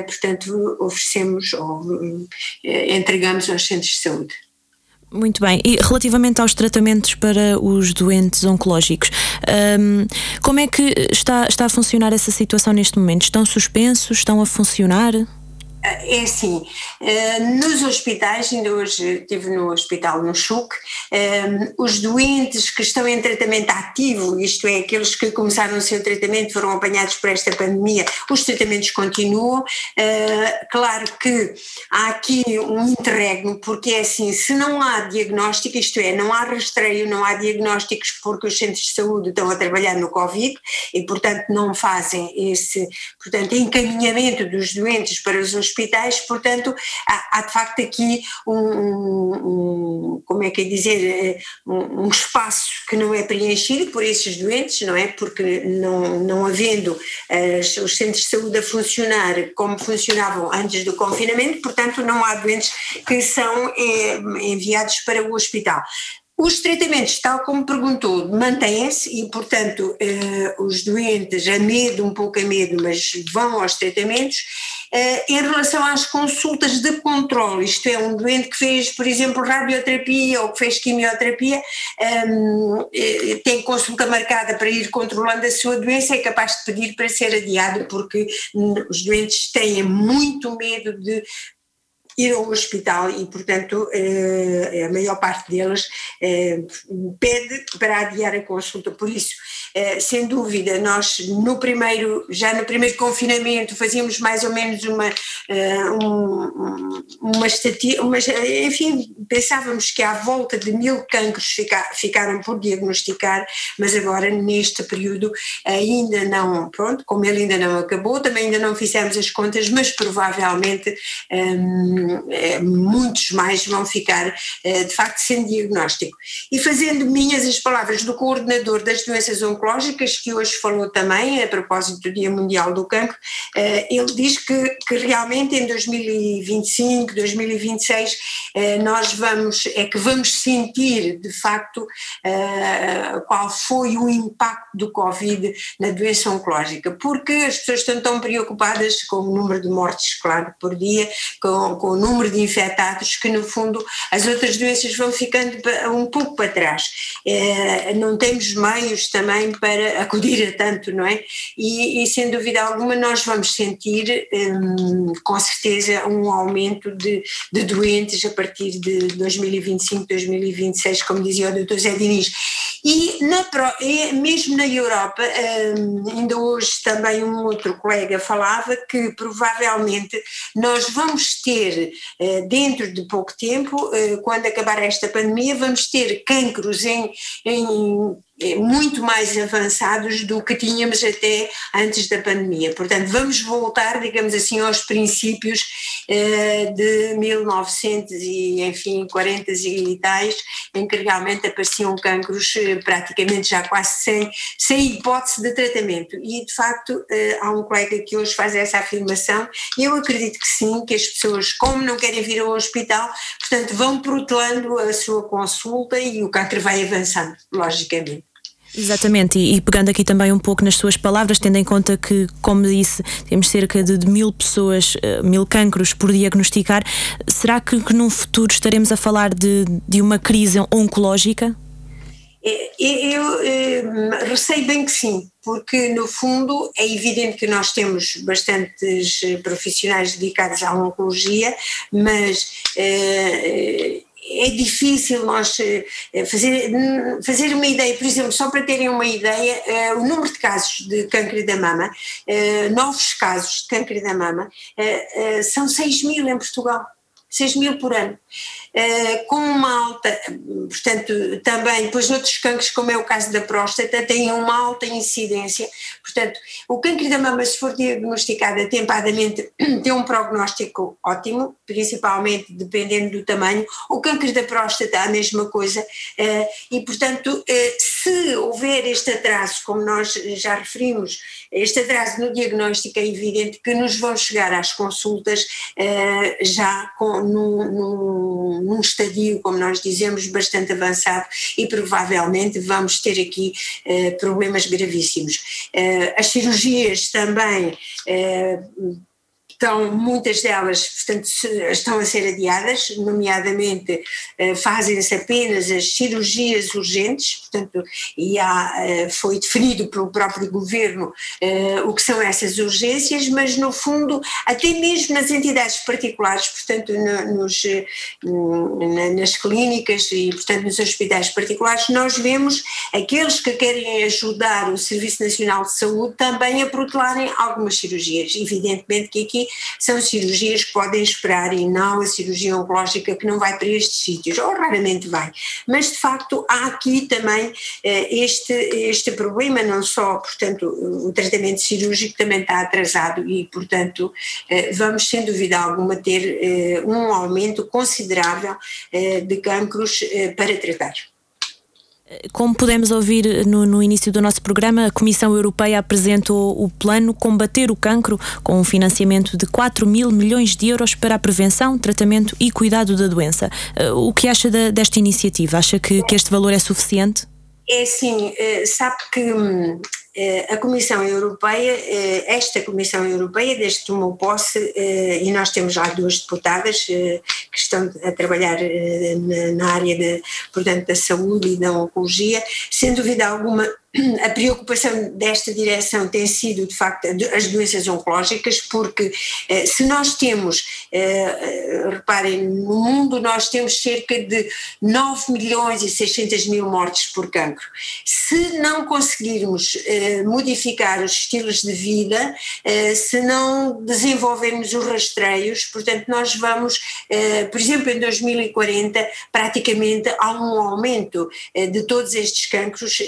portanto, 0.04 0.76
oferecemos 0.80 1.52
ou 1.52 1.80
entregamos 2.64 3.48
aos 3.48 3.64
centros 3.68 3.90
de 3.90 3.98
saúde. 3.98 4.45
Muito 5.12 5.40
bem. 5.40 5.60
E 5.64 5.76
relativamente 5.76 6.40
aos 6.40 6.52
tratamentos 6.52 7.14
para 7.14 7.58
os 7.62 7.94
doentes 7.94 8.44
oncológicos, 8.44 9.10
um, 9.78 10.06
como 10.42 10.60
é 10.60 10.66
que 10.66 10.94
está, 11.12 11.46
está 11.48 11.66
a 11.66 11.68
funcionar 11.68 12.12
essa 12.12 12.30
situação 12.30 12.72
neste 12.72 12.98
momento? 12.98 13.22
Estão 13.22 13.46
suspensos? 13.46 14.18
Estão 14.18 14.40
a 14.40 14.46
funcionar? 14.46 15.12
É 15.82 16.22
assim, 16.22 16.66
eh, 17.00 17.38
nos 17.38 17.82
hospitais, 17.82 18.52
ainda 18.52 18.72
hoje 18.72 19.20
estive 19.20 19.50
no 19.50 19.70
hospital 19.70 20.22
no 20.22 20.34
Chuc, 20.34 20.74
eh, 21.12 21.72
os 21.78 22.00
doentes 22.00 22.70
que 22.70 22.82
estão 22.82 23.06
em 23.06 23.22
tratamento 23.22 23.70
ativo, 23.70 24.40
isto 24.40 24.66
é, 24.66 24.78
aqueles 24.78 25.14
que 25.14 25.30
começaram 25.30 25.76
o 25.76 25.80
seu 25.80 26.02
tratamento, 26.02 26.52
foram 26.52 26.72
apanhados 26.72 27.16
por 27.16 27.30
esta 27.30 27.54
pandemia, 27.54 28.04
os 28.28 28.44
tratamentos 28.44 28.90
continuam. 28.90 29.64
Eh, 29.96 30.66
claro 30.72 31.06
que 31.20 31.54
há 31.92 32.08
aqui 32.08 32.42
um 32.58 32.88
interregno, 32.88 33.60
porque 33.60 33.90
é 33.90 34.00
assim, 34.00 34.32
se 34.32 34.54
não 34.54 34.82
há 34.82 35.02
diagnóstico, 35.02 35.76
isto 35.76 36.00
é, 36.00 36.16
não 36.16 36.32
há 36.32 36.44
rastreio, 36.44 37.08
não 37.08 37.24
há 37.24 37.34
diagnósticos 37.34 38.18
porque 38.22 38.48
os 38.48 38.58
centros 38.58 38.86
de 38.86 38.92
saúde 38.92 39.28
estão 39.28 39.48
a 39.50 39.56
trabalhar 39.56 39.94
no 39.94 40.08
Covid 40.08 40.54
e, 40.92 41.06
portanto, 41.06 41.44
não 41.50 41.74
fazem 41.74 42.50
esse, 42.50 42.88
portanto, 43.22 43.54
encaminhamento 43.54 44.48
dos 44.48 44.74
doentes 44.74 45.22
para 45.22 45.38
os 45.38 45.54
hospitais 45.54 45.75
hospitais, 45.76 46.20
portanto, 46.20 46.74
há, 47.06 47.38
há 47.38 47.42
de 47.42 47.52
facto 47.52 47.82
aqui 47.82 48.22
um, 48.46 48.56
um, 48.56 50.22
como 50.24 50.42
é 50.42 50.50
que 50.50 50.62
é 50.62 50.64
dizer, 50.64 51.04
eh, 51.04 51.38
um, 51.66 52.04
um, 52.04 52.08
espaço 52.08 52.66
que 52.88 52.96
não 52.96 53.14
é 53.14 53.22
preenchido 53.22 53.90
por 53.90 54.02
esses 54.02 54.36
doentes, 54.36 54.86
não 54.86 54.96
é? 54.96 55.08
Porque 55.08 55.60
não, 55.60 56.20
não 56.20 56.46
havendo 56.46 56.98
as, 57.28 57.76
os 57.76 57.96
centros 57.96 58.24
de 58.24 58.28
saúde 58.28 58.58
a 58.58 58.62
funcionar 58.62 59.34
como 59.54 59.78
funcionavam 59.78 60.50
antes 60.52 60.84
do 60.84 60.94
confinamento, 60.94 61.60
portanto, 61.60 62.02
não 62.02 62.24
há 62.24 62.36
doentes 62.36 62.72
que 63.06 63.20
são 63.20 63.68
é, 63.76 64.16
enviados 64.40 65.00
para 65.00 65.22
o 65.22 65.34
hospital. 65.34 65.82
Os 66.38 66.60
tratamentos, 66.60 67.18
tal 67.18 67.42
como 67.44 67.64
perguntou, 67.64 68.28
mantêm-se 68.28 69.08
e, 69.22 69.30
portanto, 69.30 69.96
eh, 69.98 70.54
os 70.58 70.84
doentes, 70.84 71.48
a 71.48 71.58
medo, 71.58 72.04
um 72.04 72.12
pouco 72.12 72.38
a 72.38 72.42
medo, 72.42 72.76
mas 72.82 73.10
vão 73.32 73.62
aos 73.62 73.76
tratamentos. 73.76 74.44
Eh, 74.92 75.32
em 75.32 75.40
relação 75.40 75.82
às 75.82 76.04
consultas 76.04 76.82
de 76.82 77.00
controle, 77.00 77.64
isto 77.64 77.88
é, 77.88 77.96
um 77.98 78.14
doente 78.18 78.50
que 78.50 78.56
fez, 78.56 78.92
por 78.92 79.06
exemplo, 79.06 79.42
radioterapia 79.42 80.42
ou 80.42 80.52
que 80.52 80.58
fez 80.58 80.78
quimioterapia, 80.78 81.62
ehm, 82.00 82.84
eh, 82.92 83.40
tem 83.42 83.62
consulta 83.62 84.06
marcada 84.06 84.58
para 84.58 84.68
ir 84.68 84.90
controlando 84.90 85.46
a 85.46 85.50
sua 85.50 85.80
doença, 85.80 86.14
é 86.14 86.18
capaz 86.18 86.58
de 86.58 86.64
pedir 86.66 86.94
para 86.94 87.08
ser 87.08 87.34
adiado, 87.34 87.86
porque 87.88 88.26
os 88.90 89.02
doentes 89.04 89.50
têm 89.52 89.82
muito 89.82 90.54
medo 90.56 90.92
de 91.00 91.22
ir 92.16 92.32
ao 92.32 92.48
hospital 92.48 93.10
e, 93.10 93.26
portanto, 93.26 93.88
eh, 93.92 94.86
a 94.88 94.92
maior 94.92 95.16
parte 95.16 95.50
deles 95.50 95.88
eh, 96.22 96.62
pede 97.20 97.64
para 97.78 98.00
adiar 98.00 98.34
a 98.34 98.40
consulta. 98.40 98.90
Por 98.90 99.08
isso, 99.08 99.34
eh, 99.74 100.00
sem 100.00 100.26
dúvida, 100.26 100.78
nós 100.78 101.18
no 101.28 101.58
primeiro, 101.58 102.26
já 102.30 102.54
no 102.54 102.64
primeiro 102.64 102.96
confinamento 102.96 103.76
fazíamos 103.76 104.18
mais 104.18 104.44
ou 104.44 104.52
menos 104.52 104.82
uma, 104.84 105.10
um, 106.02 107.02
uma 107.20 107.46
estatística, 107.46 108.02
enfim, 108.64 109.14
pensávamos 109.28 109.90
que 109.90 110.02
à 110.02 110.14
volta 110.14 110.56
de 110.56 110.72
mil 110.72 111.04
cancros 111.10 111.46
fica, 111.46 111.84
ficaram 111.94 112.40
por 112.40 112.58
diagnosticar, 112.58 113.46
mas 113.78 113.94
agora 113.94 114.30
neste 114.30 114.82
período 114.84 115.30
ainda 115.64 116.24
não, 116.24 116.70
pronto, 116.70 117.04
como 117.04 117.24
ele 117.26 117.42
ainda 117.42 117.58
não 117.58 117.78
acabou, 117.78 118.20
também 118.20 118.46
ainda 118.46 118.58
não 118.58 118.74
fizemos 118.74 119.16
as 119.18 119.30
contas, 119.30 119.68
mas 119.68 119.90
provavelmente 119.90 120.96
é, 121.30 121.56
muitos 122.62 123.30
mais 123.30 123.66
vão 123.66 123.84
ficar 123.84 124.34
é, 124.64 124.84
de 124.84 124.94
facto 124.94 125.18
sem 125.18 125.44
diagnóstico. 125.44 126.16
E 126.50 126.58
fazendo 126.58 127.06
minhas 127.06 127.46
as 127.46 127.58
palavras 127.58 128.02
do 128.02 128.14
coordenador 128.14 128.82
das 128.82 129.04
doenças 129.04 129.42
oncológicas, 129.42 130.18
que 130.18 130.32
hoje 130.32 130.54
falou 130.54 130.90
também 130.90 131.42
a 131.42 131.48
propósito 131.48 132.00
do 132.00 132.12
Dia 132.12 132.30
Mundial 132.30 132.72
do 132.72 132.86
Cancro, 132.86 133.16
é, 133.56 133.94
ele 133.94 134.12
diz 134.14 134.38
que, 134.38 134.76
que 134.86 134.96
realmente 134.98 135.54
em 135.54 135.66
2025, 135.66 137.14
2026, 137.14 138.16
nós 138.82 139.12
vamos, 139.12 139.66
é 139.74 139.84
que 139.84 139.98
vamos 139.98 140.40
sentir 140.40 141.18
de 141.18 141.32
facto 141.32 141.86
qual 143.26 143.50
foi 143.50 143.96
o 143.96 144.08
impacto 144.08 144.76
do 144.76 144.90
Covid 144.90 145.52
na 145.78 145.90
doença 145.90 146.30
oncológica, 146.30 146.90
porque 146.90 147.32
as 147.32 147.58
pessoas 147.58 147.80
estão 147.80 148.00
tão 148.00 148.20
preocupadas 148.20 149.02
com 149.04 149.16
o 149.16 149.34
número 149.34 149.60
de 149.60 149.68
mortes, 149.68 150.20
claro, 150.20 150.54
por 150.60 150.74
dia, 150.74 151.08
com, 151.40 151.76
com 151.76 151.95
número 151.98 152.30
de 152.30 152.40
infectados 152.40 153.16
que 153.16 153.28
no 153.28 153.42
fundo 153.42 153.84
as 154.10 154.26
outras 154.26 154.56
doenças 154.56 154.96
vão 154.96 155.12
ficando 155.12 155.56
um 155.92 156.06
pouco 156.06 156.36
para 156.36 156.48
trás. 156.48 156.84
É, 157.24 157.94
não 157.94 158.16
temos 158.16 158.54
meios 158.54 159.08
também 159.08 159.52
para 159.52 160.02
acudir 160.02 160.48
a 160.48 160.52
tanto, 160.52 160.92
não 160.92 161.06
é? 161.06 161.22
E, 161.56 162.02
e 162.02 162.06
sem 162.06 162.30
dúvida 162.30 162.62
alguma 162.62 162.94
nós 162.94 163.24
vamos 163.24 163.54
sentir 163.54 164.28
hum, 164.32 165.12
com 165.24 165.38
certeza 165.38 166.06
um 166.06 166.30
aumento 166.30 166.90
de, 166.96 167.22
de 167.52 167.62
doentes 167.64 168.24
a 168.24 168.30
partir 168.30 168.78
de 168.80 169.08
2025, 169.08 170.06
2026, 170.06 171.02
como 171.02 171.22
dizia 171.22 171.50
o 171.50 171.64
Dr. 171.64 171.78
Zé 171.78 171.90
Diniz. 171.90 172.30
E 172.84 173.24
na, 173.24 173.44
mesmo 174.12 174.56
na 174.56 174.66
Europa, 174.66 175.22
hum, 175.76 176.04
ainda 176.08 176.36
hoje 176.38 176.70
também 176.84 177.24
um 177.24 177.44
outro 177.44 177.76
colega 177.78 178.18
falava 178.18 178.76
que 178.88 179.12
provavelmente 179.12 180.22
nós 180.54 180.90
vamos 180.90 181.40
ter 181.42 181.85
eh, 182.18 182.42
dentro 182.42 182.92
de 182.92 183.06
pouco 183.06 183.32
tempo, 183.36 183.94
eh, 183.94 184.16
quando 184.18 184.46
acabar 184.46 184.82
esta 184.82 185.08
pandemia, 185.08 185.54
vamos 185.54 185.90
ter 185.90 186.22
cancros 186.24 186.84
em, 186.84 187.12
em 187.44 188.16
muito 188.58 189.02
mais 189.02 189.36
avançados 189.38 190.24
do 190.24 190.42
que 190.42 190.54
tínhamos 190.54 191.02
até 191.02 191.50
antes 191.74 192.08
da 192.08 192.18
pandemia. 192.18 192.74
Portanto, 192.74 193.08
vamos 193.08 193.40
voltar, 193.40 194.00
digamos 194.00 194.34
assim, 194.34 194.60
aos 194.60 194.82
princípios 194.82 195.64
eh, 196.08 196.72
de 196.74 197.16
1900 197.18 198.12
e, 198.12 198.62
enfim, 198.62 199.06
40 199.10 199.52
tais, 200.02 200.36
em 200.74 200.86
que 200.86 200.96
realmente 200.96 201.46
apareciam 201.46 201.96
cancros 201.96 202.54
eh, 202.56 202.76
praticamente 202.76 203.48
já 203.48 203.66
quase 203.66 204.02
sem, 204.02 204.30
sem 204.58 204.86
hipótese 204.86 205.40
de 205.40 205.52
tratamento. 205.52 206.16
E, 206.16 206.44
de 206.44 206.54
facto, 206.54 207.04
eh, 207.10 207.38
há 207.40 207.50
um 207.50 207.62
colega 207.62 207.98
que 208.06 208.16
hoje 208.16 208.34
faz 208.34 208.54
essa 208.54 208.78
afirmação, 208.78 209.48
e 209.78 209.84
eu 209.84 209.94
acredito 209.94 210.38
que 210.38 210.48
sim, 210.48 210.84
que 210.84 210.94
as 210.94 211.06
pessoas, 211.06 211.52
como 211.54 211.82
não 211.82 211.96
querem 211.96 212.22
vir 212.22 212.40
ao 212.40 212.50
hospital, 212.50 213.10
portanto, 213.40 213.74
vão 213.74 214.00
protelando 214.00 214.78
a 214.78 214.92
sua 214.92 215.26
consulta 215.26 215.98
e 215.98 216.22
o 216.22 216.30
cancro 216.30 216.60
vai 216.60 216.84
avançando, 216.84 217.34
logicamente. 217.52 218.25
Exatamente, 218.76 219.38
e, 219.38 219.56
e, 219.56 219.60
pegando 219.60 219.88
aqui 219.88 220.04
também 220.04 220.30
um 220.30 220.38
pouco 220.38 220.62
nas 220.62 220.74
suas 220.74 220.96
palavras, 220.96 221.38
tendo 221.38 221.56
em 221.56 221.64
conta 221.64 221.96
que, 221.96 222.26
como 222.42 222.62
disse, 222.62 223.02
temos 223.28 223.48
cerca 223.48 223.82
de, 223.82 223.96
de 223.96 224.06
mil 224.06 224.30
pessoas, 224.32 224.96
uh, 224.96 225.24
mil 225.24 225.46
cancros 225.46 225.94
por 225.94 226.12
diagnosticar, 226.12 226.84
será 227.26 227.60
que, 227.60 227.80
que 227.80 227.94
num 227.94 228.10
futuro 228.10 228.52
estaremos 228.52 228.92
a 228.92 228.96
falar 228.96 229.32
de, 229.34 229.64
de 229.88 230.02
uma 230.02 230.18
crise 230.18 230.58
oncológica? 230.72 231.56
É, 232.44 232.70
eu, 232.78 233.22
eu, 233.42 233.94
eu 233.94 234.26
receio 234.28 234.66
bem 234.66 234.84
que 234.84 234.92
sim, 234.92 235.28
porque 235.42 235.88
no 235.88 236.06
fundo 236.06 236.70
é 236.78 236.86
evidente 236.86 237.38
que 237.38 237.46
nós 237.48 237.72
temos 237.72 238.18
bastantes 238.18 239.20
eh, 239.24 239.38
profissionais 239.38 240.16
dedicados 240.16 240.62
à 240.62 240.72
oncologia, 240.72 241.52
mas 241.90 242.52
eh, 242.76 244.02
é 244.28 244.50
difícil 244.50 245.24
nós 245.24 245.58
eh, 245.60 246.24
fazer, 246.24 246.72
fazer 247.24 247.54
uma 247.54 247.66
ideia, 247.66 247.96
por 247.96 248.06
exemplo, 248.06 248.32
só 248.32 248.50
para 248.50 248.62
terem 248.62 248.88
uma 248.88 249.06
ideia, 249.06 249.62
eh, 249.66 249.94
o 249.94 250.04
número 250.04 250.32
de 250.32 250.38
casos 250.38 250.86
de 250.86 251.04
câncer 251.04 251.44
da 251.44 251.56
mama, 251.56 251.90
eh, 252.26 252.68
novos 252.70 253.14
casos 253.14 253.62
de 253.62 253.68
câncer 253.68 254.02
da 254.02 254.14
mama, 254.14 254.50
são 255.42 255.68
6 255.68 256.02
mil 256.02 256.28
em 256.28 256.38
Portugal. 256.38 256.84
6 257.36 257.56
mil 257.56 257.78
por 257.78 257.94
ano. 257.94 258.18
Uh, 258.74 259.26
com 259.26 259.36
uma 259.36 259.86
alta, 259.86 260.20
portanto, 260.68 261.40
também, 261.42 261.84
depois 261.84 262.10
outros 262.10 262.36
cancros, 262.38 262.70
como 262.70 262.90
é 262.90 262.96
o 262.96 263.04
caso 263.04 263.32
da 263.32 263.40
próstata, 263.40 264.02
têm 264.02 264.30
uma 264.32 264.54
alta 264.54 264.84
incidência. 264.84 265.66
Portanto, 266.02 266.38
o 266.68 266.78
câncer 266.78 267.08
da 267.08 267.18
mama, 267.18 267.44
se 267.44 267.58
for 267.58 267.74
diagnosticado 267.74 268.60
atempadamente, 268.60 269.50
tem 269.82 269.92
um 269.92 270.02
prognóstico 270.02 270.98
ótimo, 271.04 271.56
principalmente 271.66 272.52
dependendo 272.52 273.18
do 273.18 273.24
tamanho. 273.24 273.66
O 273.88 274.00
câncer 274.00 274.32
da 274.32 274.42
próstata, 274.42 275.00
a 275.00 275.08
mesma 275.08 275.46
coisa. 275.46 275.80
Uh, 275.80 276.46
e, 276.70 276.80
portanto, 276.82 277.28
uh, 277.28 277.74
se 277.78 278.36
houver 278.36 278.86
este 278.86 279.10
atraso, 279.10 279.62
como 279.64 279.80
nós 279.80 280.12
já 280.36 280.54
referimos, 280.54 281.18
este 281.50 281.80
atraso 281.80 282.20
no 282.20 282.32
diagnóstico 282.32 282.98
é 282.98 283.06
evidente 283.06 283.60
que 283.62 283.74
nos 283.74 283.98
vão 283.98 284.16
chegar 284.16 284.52
às 284.52 284.72
consultas 284.72 285.46
já 286.42 286.92
com, 286.98 287.25
num, 287.26 288.62
num 288.62 288.80
estadio, 288.80 289.40
como 289.40 289.58
nós 289.58 289.80
dizemos, 289.80 290.26
bastante 290.26 290.72
avançado 290.72 291.26
e 291.56 291.66
provavelmente 291.66 292.58
vamos 292.60 293.00
ter 293.00 293.20
aqui 293.20 293.52
uh, 293.86 294.16
problemas 294.18 294.66
gravíssimos. 294.66 295.68
Uh, 295.74 296.12
as 296.16 296.26
cirurgias 296.26 297.10
também 297.10 297.68
uh, 297.70 299.05
estão, 299.56 299.90
muitas 299.90 300.42
delas, 300.42 300.86
portanto, 300.88 301.28
estão 301.70 301.98
a 301.98 302.04
ser 302.04 302.28
adiadas, 302.28 302.94
nomeadamente 302.98 304.02
eh, 304.38 304.54
fazem-se 304.54 305.14
apenas 305.14 305.70
as 305.70 305.94
cirurgias 305.94 306.74
urgentes, 306.74 307.36
portanto, 307.36 307.82
e 308.16 308.38
há, 308.38 308.74
eh, 308.78 309.08
foi 309.08 309.40
definido 309.40 309.88
pelo 309.88 310.08
próprio 310.08 310.50
governo 310.50 311.12
eh, 311.40 311.80
o 311.82 311.94
que 311.94 312.02
são 312.02 312.20
essas 312.20 312.58
urgências, 312.58 313.28
mas 313.30 313.56
no 313.56 313.72
fundo, 313.72 314.20
até 314.44 314.68
mesmo 314.68 315.14
nas 315.14 315.30
entidades 315.30 315.78
particulares, 315.78 316.48
portanto, 316.48 316.92
nos, 317.34 317.62
nas 319.14 319.36
clínicas 319.36 320.10
e, 320.12 320.30
portanto, 320.30 320.64
nos 320.64 320.78
hospitais 320.78 321.30
particulares, 321.30 321.88
nós 321.88 322.18
vemos 322.18 322.62
aqueles 322.92 323.40
que 323.40 323.52
querem 323.52 324.04
ajudar 324.04 324.70
o 324.70 324.76
Serviço 324.76 325.22
Nacional 325.22 325.62
de 325.62 325.72
Saúde 325.72 326.14
também 326.16 326.62
a 326.62 326.66
protelarem 326.66 327.32
algumas 327.38 327.78
cirurgias. 327.78 328.34
Evidentemente 328.34 329.08
que 329.08 329.22
aqui 329.22 329.45
são 329.78 330.00
cirurgias 330.00 330.64
que 330.64 330.72
podem 330.72 331.02
esperar 331.02 331.52
e 331.52 331.68
não 331.68 332.00
a 332.00 332.06
cirurgia 332.06 332.56
oncológica 332.56 333.14
que 333.16 333.26
não 333.26 333.38
vai 333.38 333.58
para 333.58 333.68
estes 333.68 334.02
sítios, 334.02 334.38
ou 334.38 334.52
raramente 334.52 335.08
vai. 335.08 335.32
Mas 335.66 335.92
de 335.92 335.98
facto 335.98 336.44
há 336.48 336.66
aqui 336.66 337.02
também 337.02 337.52
eh, 337.82 338.24
este, 338.24 338.52
este 338.52 339.12
problema, 339.12 339.62
não 339.62 339.82
só, 339.82 340.16
portanto, 340.16 340.66
o 340.66 341.12
tratamento 341.12 341.60
cirúrgico 341.60 342.16
também 342.16 342.40
está 342.40 342.60
atrasado 342.60 343.28
e, 343.28 343.44
portanto, 343.44 344.12
eh, 344.48 344.72
vamos 344.72 345.08
sem 345.08 345.24
dúvida 345.24 345.58
alguma 345.58 345.96
ter 345.96 346.38
eh, 346.42 346.82
um 346.86 347.12
aumento 347.12 347.66
considerável 347.66 348.56
de 349.26 349.36
cancros 349.38 350.00
para 350.36 350.56
tratar. 350.56 350.94
Como 352.32 352.54
pudemos 352.54 352.92
ouvir 352.92 353.44
no, 353.46 353.66
no, 353.66 353.82
início 353.82 354.12
do 354.12 354.22
nosso 354.22 354.40
programa, 354.40 354.86
a 354.86 354.90
Comissão 354.92 355.34
Europeia 355.34 355.80
apresentou 355.80 356.62
o 356.62 356.70
plano 356.70 357.12
Combater 357.12 357.68
o 357.68 357.74
Cancro, 357.74 358.18
com 358.44 358.60
um 358.60 358.64
financiamento 358.64 359.36
de 359.36 359.44
4 359.44 359.84
mil 359.84 360.12
milhões 360.12 360.54
de 360.54 360.68
euros 360.68 360.94
para 360.94 361.16
a 361.16 361.18
prevenção, 361.18 361.76
tratamento 361.76 362.36
e 362.38 362.52
cuidado 362.52 362.96
da 362.96 363.08
doença. 363.08 363.50
Eh, 363.74 363.90
o 363.90 364.12
que 364.12 364.28
acha 364.28 364.48
de, 364.48 364.70
desta 364.70 365.00
iniciativa? 365.00 365.58
Acha 365.58 365.80
que, 365.80 366.00
que 366.04 366.14
este 366.14 366.30
valor 366.30 366.52
é 366.52 366.60
suficiente? 366.60 367.26
É 367.68 367.84
sim, 367.84 368.32
eh, 368.38 368.64
sabe 368.66 368.96
que 369.12 369.32
hum, 369.32 369.80
a 370.48 370.56
Comissão 370.56 371.02
Europeia, 371.02 371.72
eh, 371.72 372.24
esta 372.26 372.62
Comissão 372.62 373.04
Europeia, 373.04 373.56
desde 373.56 373.80
que 373.80 373.86
tomou 373.86 374.16
posse, 374.16 374.72
eh, 374.74 375.22
e 375.22 375.30
nós 375.30 375.50
temos 375.50 375.76
lá 375.76 375.88
duas 375.88 376.20
deputadas 376.20 376.84
que 376.84 377.22
estão 377.54 377.90
a 378.02 378.12
trabalhar 378.12 378.58
na 379.56 379.74
área 379.74 379.96
de, 379.96 380.22
portanto, 380.52 380.86
da 380.86 380.94
saúde 380.94 381.48
e 381.48 381.56
da 381.56 381.70
oncologia, 381.72 382.42
sem 382.70 382.94
dúvida 382.94 383.26
alguma 383.26 383.68
a 384.22 384.30
preocupação 384.30 385.10
desta 385.10 385.52
direção 385.52 386.08
tem 386.08 386.26
sido, 386.26 386.66
de 386.66 386.74
facto, 386.74 387.06
as 387.34 387.48
doenças 387.48 387.86
oncológicas, 387.88 388.60
porque 388.60 389.12
eh, 389.48 389.66
se 389.66 389.84
nós 389.84 390.14
temos, 390.14 390.86
eh, 390.92 391.88
reparem, 391.90 392.42
no 392.48 392.84
mundo 392.84 393.20
nós 393.20 393.48
temos 393.48 393.80
cerca 393.80 394.18
de 394.22 394.48
9 394.80 395.32
milhões 395.32 395.82
e 395.82 395.90
600 395.90 396.46
mil 396.46 396.68
mortes 396.68 397.12
por 397.12 397.30
cancro. 397.30 397.64
Se 398.04 398.58
não 398.58 398.86
conseguirmos 398.86 399.76
eh, 399.86 400.22
modificar 400.22 401.02
os 401.02 401.12
estilos 401.12 401.62
de 401.62 401.72
vida, 401.72 402.34
se 402.94 403.20
não 403.20 403.84
desenvolvermos 403.84 404.72
os 404.72 404.86
rastreios, 404.86 405.64
portanto, 405.66 406.04
nós 406.08 406.34
vamos, 406.36 406.80
por 407.50 407.60
exemplo, 407.60 407.90
em 407.90 408.00
2040, 408.00 409.06
praticamente 409.32 410.08
há 410.18 410.32
um 410.32 410.60
aumento 410.60 411.28
de 411.54 411.82
todos 411.84 412.14
estes 412.14 412.46
cancros 412.46 413.00